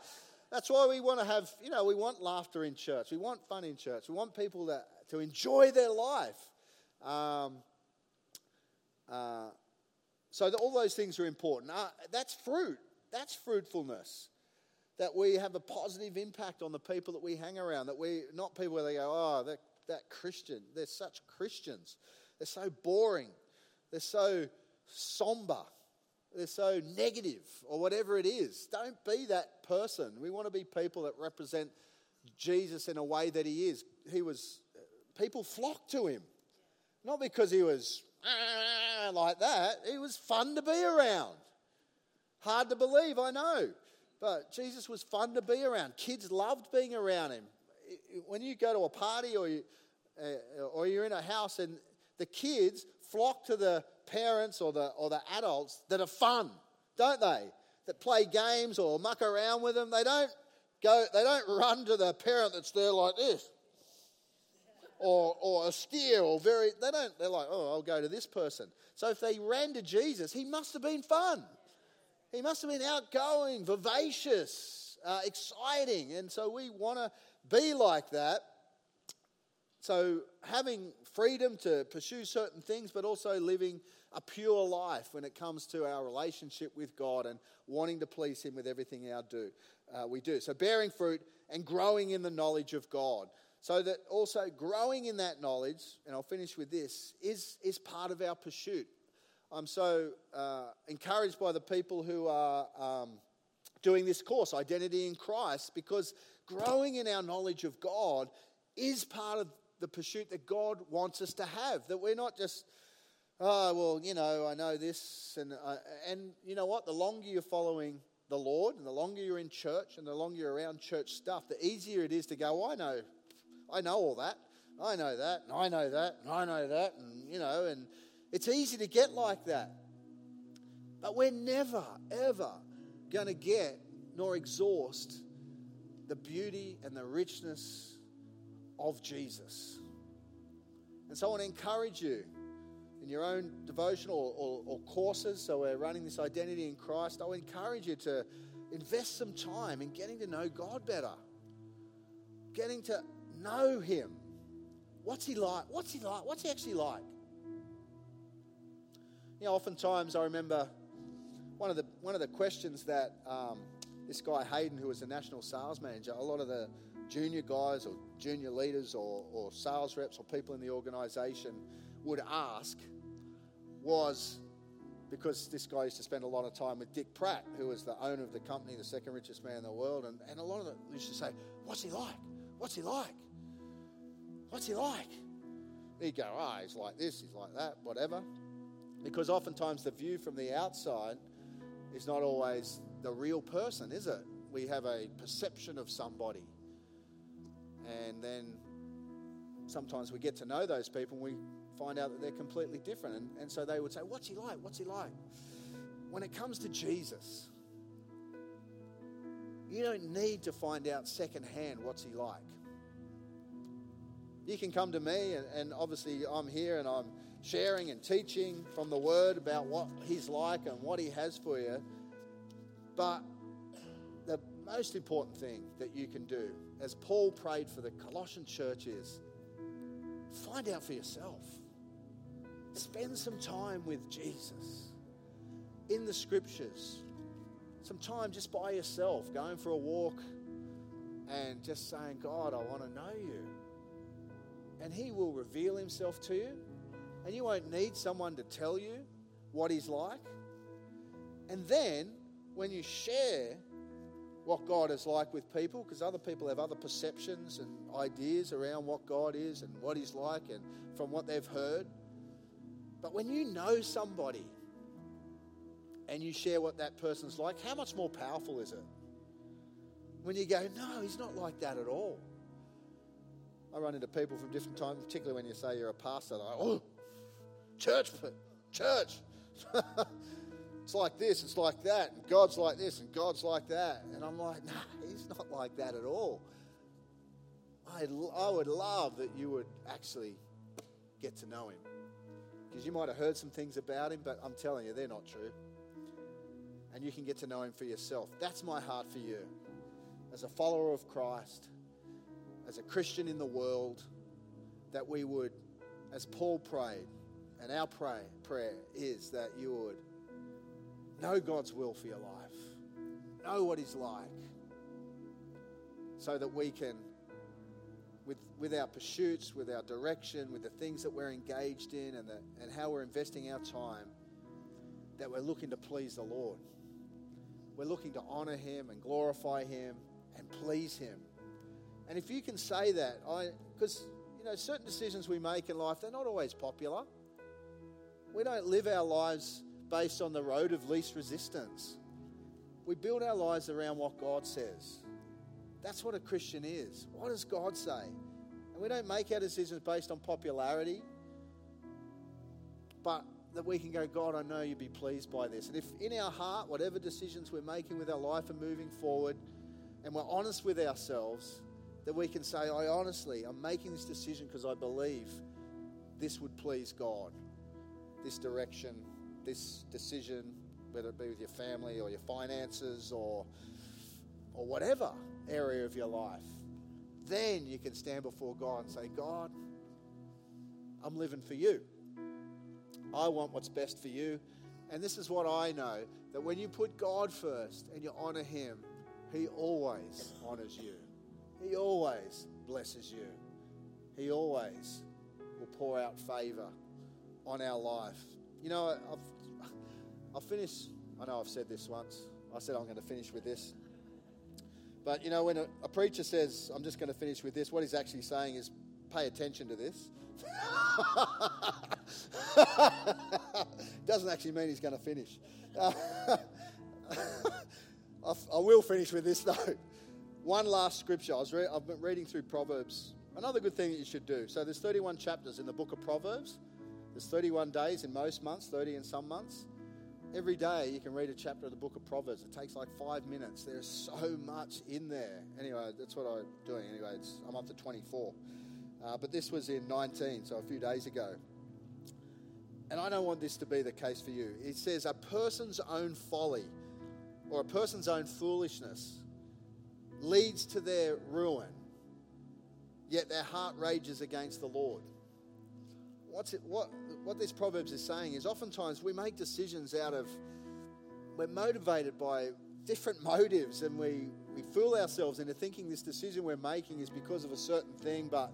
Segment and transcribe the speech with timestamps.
[0.51, 3.11] that's why we want to have, you know, we want laughter in church.
[3.11, 4.05] We want fun in church.
[4.09, 6.39] We want people to, to enjoy their life.
[7.03, 7.57] Um,
[9.11, 9.49] uh,
[10.31, 11.73] so all those things are important.
[11.73, 12.79] Uh, that's fruit.
[13.13, 14.29] That's fruitfulness.
[14.99, 17.87] That we have a positive impact on the people that we hang around.
[17.87, 20.61] That we're not people where they go, oh, that that Christian.
[20.75, 21.97] They're such Christians.
[22.39, 23.31] They're so boring.
[23.91, 24.49] They're so
[24.87, 25.63] somber.
[26.35, 28.67] They're so negative, or whatever it is.
[28.73, 30.13] Don't be that person.
[30.21, 31.71] We want to be people that represent
[32.37, 33.85] Jesus in a way that he is.
[34.11, 34.59] He was,
[35.17, 36.23] people flocked to him.
[37.05, 38.03] Not because he was
[39.13, 41.37] like that, he was fun to be around.
[42.41, 43.71] Hard to believe, I know.
[44.21, 45.97] But Jesus was fun to be around.
[45.97, 47.45] Kids loved being around him
[48.27, 49.63] when you go to a party or, you,
[50.23, 51.77] uh, or you're in a house and
[52.19, 56.51] the kids flock to the parents or the, or the adults that are fun,
[56.97, 57.43] don't they?
[57.87, 59.91] That play games or muck around with them.
[59.91, 60.31] They don't
[60.83, 63.49] go, they don't run to the parent that's there like this.
[65.01, 68.27] Or, or a steer or very they don't they're like oh i'll go to this
[68.27, 71.45] person so if they ran to jesus he must have been fun
[72.33, 77.11] he must have been outgoing vivacious uh, exciting and so we want to
[77.51, 78.41] be like that.
[79.81, 83.81] So, having freedom to pursue certain things, but also living
[84.13, 88.43] a pure life when it comes to our relationship with God and wanting to please
[88.43, 89.51] Him with everything our do,
[89.95, 90.41] uh, we do.
[90.41, 93.29] So, bearing fruit and growing in the knowledge of God.
[93.61, 98.11] So, that also growing in that knowledge, and I'll finish with this, is, is part
[98.11, 98.87] of our pursuit.
[99.53, 103.11] I'm so uh, encouraged by the people who are um,
[103.83, 106.15] doing this course, Identity in Christ, because
[106.47, 108.29] growing in our knowledge of God
[108.77, 109.49] is part of
[109.81, 111.87] the pursuit that God wants us to have.
[111.89, 112.65] That we're not just,
[113.41, 115.39] oh, well, you know, I know this.
[115.41, 115.77] And, uh,
[116.09, 116.87] and you know what?
[116.87, 120.39] The longer you're following the Lord and the longer you're in church and the longer
[120.39, 123.01] you're around church stuff, the easier it is to go, I know,
[123.73, 124.37] I know all that.
[124.83, 127.87] I know that, and I know that, and I know that, and you know, and
[128.33, 129.71] it's easy to get like that.
[131.01, 132.51] But we're never, ever
[133.13, 133.79] going to get
[134.17, 135.23] nor exhaust
[136.09, 137.97] the beauty and the richness
[138.79, 139.79] of Jesus.
[141.09, 142.25] And so I want to encourage you
[143.03, 145.41] in your own devotional or, or, or, courses.
[145.41, 147.21] So we're running this identity in Christ.
[147.23, 148.25] I would encourage you to
[148.73, 151.13] invest some time in getting to know God better,
[152.55, 153.01] getting to
[153.41, 154.11] know Him.
[155.03, 155.65] What's He like?
[155.69, 156.25] What's He like?
[156.25, 157.03] What's He actually like?
[159.41, 160.69] You know, oftentimes I remember
[161.59, 163.59] one of the one of the questions that um,
[164.07, 166.69] this guy Hayden, who was a national sales manager, a lot of the
[167.09, 171.53] junior guys or junior leaders or, or sales reps or people in the organization
[172.03, 172.79] would ask
[173.83, 174.39] was
[175.11, 177.85] because this guy used to spend a lot of time with Dick Pratt, who was
[177.85, 180.07] the owner of the company, the second richest man in the world.
[180.07, 181.31] And, and a lot of them used to say,
[181.65, 182.17] What's he like?
[182.59, 183.15] What's he like?
[184.51, 185.11] What's he like?
[186.01, 188.23] He'd go, Oh, he's like this, he's like that, whatever.
[189.03, 191.17] Because oftentimes the view from the outside
[191.95, 194.21] is not always the real person, is it?
[194.53, 196.45] We have a perception of somebody.
[197.87, 198.47] And then
[199.67, 201.35] sometimes we get to know those people and we
[201.79, 203.17] find out that they're completely different.
[203.17, 204.59] And, and so they would say, What's he like?
[204.63, 205.11] What's he like?
[206.11, 207.49] When it comes to Jesus,
[209.69, 212.41] you don't need to find out secondhand what's he like.
[214.47, 217.07] You can come to me, and, and obviously I'm here and I'm
[217.45, 221.59] sharing and teaching from the Word about what He's like and what He has for
[221.59, 221.83] you.
[222.97, 223.23] But
[224.27, 228.87] the most important thing that you can do, as Paul prayed for the Colossian church,
[228.87, 229.21] is
[230.51, 231.43] find out for yourself.
[232.73, 234.93] Spend some time with Jesus
[235.91, 237.03] in the scriptures.
[237.83, 240.19] Some time just by yourself, going for a walk
[241.29, 243.45] and just saying, God, I want to know you.
[244.81, 246.57] And He will reveal Himself to you.
[247.25, 248.99] And you won't need someone to tell you
[249.53, 250.19] what He's like.
[251.49, 252.09] And then
[252.55, 253.57] when you share
[254.45, 258.85] what God is like with people, because other people have other perceptions and ideas around
[258.85, 260.61] what God is and what He's like, and
[260.97, 261.87] from what they've heard.
[263.03, 264.47] But when you know somebody
[266.09, 268.85] and you share what that person's like, how much more powerful is it?
[270.23, 272.19] When you go, no, he's not like that at all.
[273.75, 276.37] I run into people from different times, particularly when you say you're a pastor.
[276.37, 276.83] Like, oh,
[277.79, 278.11] church,
[278.73, 279.19] church.
[280.83, 284.03] it's like this, it's like that, and God's like this, and God's like that.
[284.15, 286.41] And I'm like, no, nah, he's not like that at all.
[287.95, 288.07] I,
[288.37, 290.35] I would love that you would actually
[291.23, 291.79] get to know him.
[292.71, 295.27] Because you might have heard some things about him, but I'm telling you, they're not
[295.27, 295.53] true.
[296.95, 298.29] And you can get to know him for yourself.
[298.41, 299.39] That's my heart for you.
[300.33, 301.69] As a follower of Christ,
[302.69, 304.03] as a Christian in the world,
[304.93, 305.53] that we would,
[306.13, 307.07] as Paul prayed,
[307.63, 309.97] and our pray, prayer is that you would
[311.23, 312.59] know God's will for your life,
[313.45, 314.29] know what He's like,
[316.19, 316.97] so that we can
[318.27, 322.29] with, with our pursuits, with our direction, with the things that we're engaged in, and,
[322.29, 324.07] the, and how we're investing our time,
[325.19, 326.59] that we're looking to please the Lord.
[327.77, 329.97] We're looking to honor Him and glorify Him
[330.39, 331.19] and please Him.
[332.09, 334.07] And if you can say that, I because
[334.39, 337.03] you know certain decisions we make in life, they're not always popular.
[338.35, 341.99] We don't live our lives based on the road of least resistance.
[342.85, 344.99] We build our lives around what God says.
[345.83, 347.07] That's what a Christian is.
[347.13, 348.03] What does God say?
[348.73, 351.01] And we don't make our decisions based on popularity,
[353.05, 355.69] but that we can go, God, I know you'd be pleased by this.
[355.69, 359.37] And if in our heart, whatever decisions we're making with our life are moving forward,
[360.05, 361.61] and we're honest with ourselves,
[362.05, 365.29] that we can say, I honestly, I'm making this decision because I believe
[366.19, 367.31] this would please God.
[368.25, 368.97] This direction,
[369.45, 370.45] this decision,
[370.93, 373.45] whether it be with your family or your finances or,
[374.55, 375.13] or whatever
[375.49, 376.41] area of your life,
[377.27, 379.51] then you can stand before God and say, God,
[381.05, 381.81] I'm living for you.
[383.15, 384.41] I want what's best for you.
[384.91, 385.99] And this is what I know
[386.33, 388.79] that when you put God first and you honor Him,
[389.33, 390.95] He always honors you.
[391.63, 393.27] He always blesses you.
[394.17, 395.03] He always
[395.59, 396.69] will pour out favor
[397.47, 398.17] on our life.
[398.63, 399.19] You know, I've,
[400.35, 400.89] I'll finish.
[401.21, 402.23] I know I've said this once.
[402.55, 403.75] I said I'm going to finish with this.
[405.05, 407.71] But you know, when a, a preacher says, I'm just going to finish with this,
[407.71, 408.71] what he's actually saying is,
[409.13, 410.09] pay attention to this.
[414.07, 415.39] Doesn't actually mean he's going to finish.
[418.27, 419.55] Uh, I will finish with this though.
[420.43, 421.35] One last scripture.
[421.35, 423.13] I was re- I've been reading through Proverbs.
[423.37, 424.49] Another good thing that you should do.
[424.49, 426.57] So there's 31 chapters in the book of Proverbs.
[427.15, 429.67] There's 31 days in most months, 30 in some months.
[430.35, 432.43] Every day you can read a chapter of the book of Proverbs.
[432.43, 433.63] It takes like five minutes.
[433.63, 435.45] There's so much in there.
[435.61, 436.83] Anyway, that's what I'm doing.
[436.93, 437.17] Anyway,
[437.49, 438.35] I'm up to 24.
[439.05, 441.37] Uh, but this was in 19, so a few days ago.
[442.91, 444.51] And I don't want this to be the case for you.
[444.65, 446.65] It says, a person's own folly
[447.49, 449.21] or a person's own foolishness
[450.21, 451.71] leads to their ruin,
[453.09, 455.03] yet their heart rages against the Lord
[456.35, 456.91] what's it, what,
[457.25, 460.29] what this Proverbs is saying is oftentimes we make decisions out of,
[461.37, 462.51] we're motivated by
[462.85, 467.45] different motives and we, we fool ourselves into thinking this decision we're making is because
[467.45, 468.53] of a certain thing, but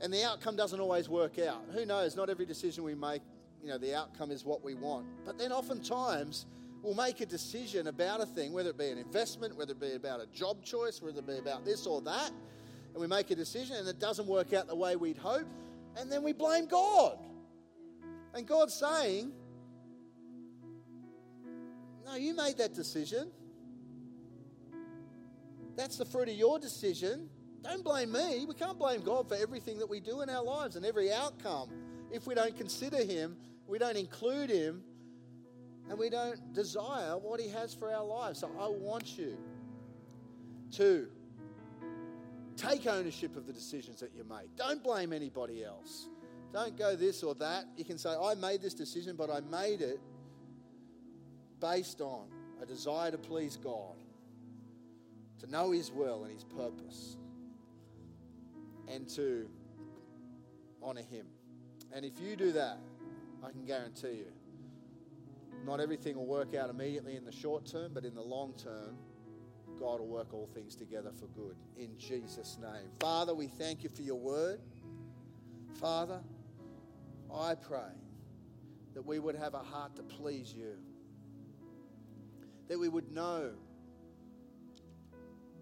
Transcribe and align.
and 0.00 0.12
the 0.12 0.24
outcome 0.24 0.54
doesn't 0.54 0.78
always 0.78 1.08
work 1.08 1.40
out. 1.40 1.64
Who 1.72 1.84
knows? 1.84 2.16
Not 2.16 2.30
every 2.30 2.46
decision 2.46 2.84
we 2.84 2.94
make, 2.94 3.20
you 3.60 3.68
know, 3.68 3.78
the 3.78 3.96
outcome 3.96 4.30
is 4.30 4.44
what 4.44 4.62
we 4.62 4.74
want. 4.74 5.06
But 5.26 5.38
then 5.38 5.50
oftentimes 5.50 6.46
we'll 6.82 6.94
make 6.94 7.20
a 7.20 7.26
decision 7.26 7.88
about 7.88 8.20
a 8.20 8.26
thing, 8.26 8.52
whether 8.52 8.70
it 8.70 8.78
be 8.78 8.90
an 8.90 8.98
investment, 8.98 9.56
whether 9.56 9.72
it 9.72 9.80
be 9.80 9.94
about 9.94 10.20
a 10.20 10.26
job 10.26 10.62
choice, 10.64 11.02
whether 11.02 11.18
it 11.18 11.26
be 11.26 11.38
about 11.38 11.64
this 11.64 11.84
or 11.84 12.00
that, 12.02 12.30
and 12.92 13.00
we 13.00 13.08
make 13.08 13.32
a 13.32 13.34
decision 13.34 13.76
and 13.76 13.88
it 13.88 13.98
doesn't 13.98 14.26
work 14.26 14.52
out 14.52 14.68
the 14.68 14.76
way 14.76 14.94
we'd 14.94 15.18
hope, 15.18 15.46
and 15.96 16.10
then 16.10 16.22
we 16.22 16.32
blame 16.32 16.66
God. 16.66 17.18
And 18.38 18.46
God's 18.46 18.74
saying, 18.74 19.32
No, 22.06 22.14
you 22.14 22.36
made 22.36 22.56
that 22.58 22.72
decision. 22.72 23.32
That's 25.76 25.96
the 25.98 26.04
fruit 26.04 26.28
of 26.28 26.36
your 26.36 26.60
decision. 26.60 27.28
Don't 27.64 27.82
blame 27.82 28.12
me. 28.12 28.46
We 28.46 28.54
can't 28.54 28.78
blame 28.78 29.00
God 29.00 29.28
for 29.28 29.34
everything 29.34 29.80
that 29.80 29.90
we 29.90 29.98
do 29.98 30.20
in 30.20 30.30
our 30.30 30.44
lives 30.44 30.76
and 30.76 30.86
every 30.86 31.12
outcome. 31.12 31.70
If 32.12 32.28
we 32.28 32.36
don't 32.36 32.56
consider 32.56 32.98
Him, 32.98 33.36
we 33.66 33.76
don't 33.76 33.96
include 33.96 34.50
Him, 34.50 34.84
and 35.90 35.98
we 35.98 36.08
don't 36.08 36.52
desire 36.52 37.18
what 37.18 37.40
He 37.40 37.48
has 37.48 37.74
for 37.74 37.92
our 37.92 38.04
lives. 38.04 38.38
So 38.38 38.52
I 38.56 38.68
want 38.68 39.18
you 39.18 39.36
to 40.74 41.08
take 42.56 42.86
ownership 42.86 43.36
of 43.36 43.48
the 43.48 43.52
decisions 43.52 43.98
that 43.98 44.14
you 44.14 44.22
make. 44.22 44.54
Don't 44.54 44.84
blame 44.84 45.12
anybody 45.12 45.64
else. 45.64 46.08
Don't 46.52 46.76
go 46.78 46.96
this 46.96 47.22
or 47.22 47.34
that. 47.36 47.66
You 47.76 47.84
can 47.84 47.98
say, 47.98 48.10
I 48.10 48.34
made 48.34 48.62
this 48.62 48.74
decision, 48.74 49.16
but 49.16 49.30
I 49.30 49.40
made 49.40 49.80
it 49.80 50.00
based 51.60 52.00
on 52.00 52.26
a 52.62 52.66
desire 52.66 53.10
to 53.10 53.18
please 53.18 53.56
God 53.56 53.96
to 55.40 55.46
know 55.46 55.70
His 55.70 55.92
will 55.92 56.24
and 56.24 56.32
His 56.32 56.44
purpose, 56.44 57.16
and 58.88 59.08
to 59.10 59.48
honor 60.82 61.02
Him. 61.02 61.26
And 61.92 62.04
if 62.04 62.20
you 62.20 62.36
do 62.36 62.52
that, 62.52 62.78
I 63.44 63.50
can 63.50 63.64
guarantee 63.64 64.08
you, 64.08 64.32
not 65.64 65.80
everything 65.80 66.16
will 66.16 66.26
work 66.26 66.54
out 66.54 66.70
immediately 66.70 67.16
in 67.16 67.24
the 67.24 67.32
short 67.32 67.66
term, 67.66 67.92
but 67.94 68.04
in 68.04 68.14
the 68.14 68.22
long 68.22 68.54
term, 68.54 68.96
God 69.78 70.00
will 70.00 70.08
work 70.08 70.32
all 70.32 70.48
things 70.54 70.74
together 70.74 71.10
for 71.12 71.26
good. 71.26 71.54
In 71.76 71.96
Jesus' 71.98 72.58
name. 72.60 72.90
Father, 72.98 73.34
we 73.34 73.46
thank 73.46 73.84
you 73.84 73.90
for 73.90 74.02
your 74.02 74.18
word. 74.18 74.60
Father, 75.74 76.20
I 77.34 77.54
pray 77.54 77.92
that 78.94 79.04
we 79.04 79.18
would 79.18 79.36
have 79.36 79.54
a 79.54 79.58
heart 79.58 79.96
to 79.96 80.02
please 80.02 80.52
you, 80.52 80.76
that 82.68 82.78
we 82.78 82.88
would 82.88 83.12
know 83.12 83.52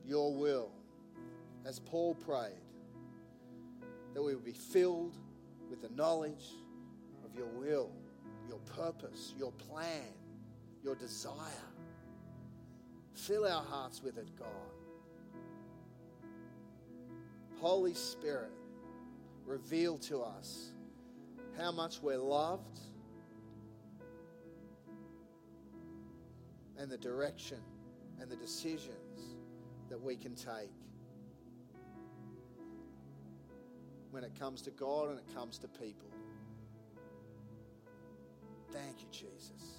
your 0.04 0.34
will. 0.34 0.70
As 1.64 1.80
Paul 1.80 2.14
prayed, 2.14 2.52
that 4.14 4.22
we 4.22 4.34
would 4.34 4.44
be 4.44 4.52
filled 4.52 5.16
with 5.68 5.82
the 5.82 5.90
knowledge 5.90 6.44
of 7.24 7.34
your 7.34 7.48
will, 7.48 7.90
your 8.48 8.60
purpose, 8.60 9.34
your 9.36 9.52
plan, 9.52 10.14
your 10.84 10.94
desire. 10.94 11.34
Fill 13.14 13.44
our 13.44 13.64
hearts 13.64 14.02
with 14.02 14.16
it, 14.18 14.28
God. 14.38 14.46
Holy 17.60 17.94
Spirit, 17.94 18.52
reveal 19.44 19.98
to 19.98 20.20
us 20.22 20.72
how 21.58 21.72
much 21.72 22.02
we're 22.02 22.18
loved 22.18 22.80
and 26.78 26.90
the 26.90 26.98
direction 26.98 27.58
and 28.20 28.30
the 28.30 28.36
decisions 28.36 29.36
that 29.88 30.00
we 30.00 30.16
can 30.16 30.34
take 30.34 30.70
when 34.10 34.24
it 34.24 34.38
comes 34.38 34.62
to 34.62 34.70
God 34.70 35.10
and 35.10 35.18
it 35.18 35.34
comes 35.34 35.58
to 35.58 35.68
people. 35.68 36.08
Thank 38.72 39.00
you, 39.00 39.08
Jesus. 39.10 39.75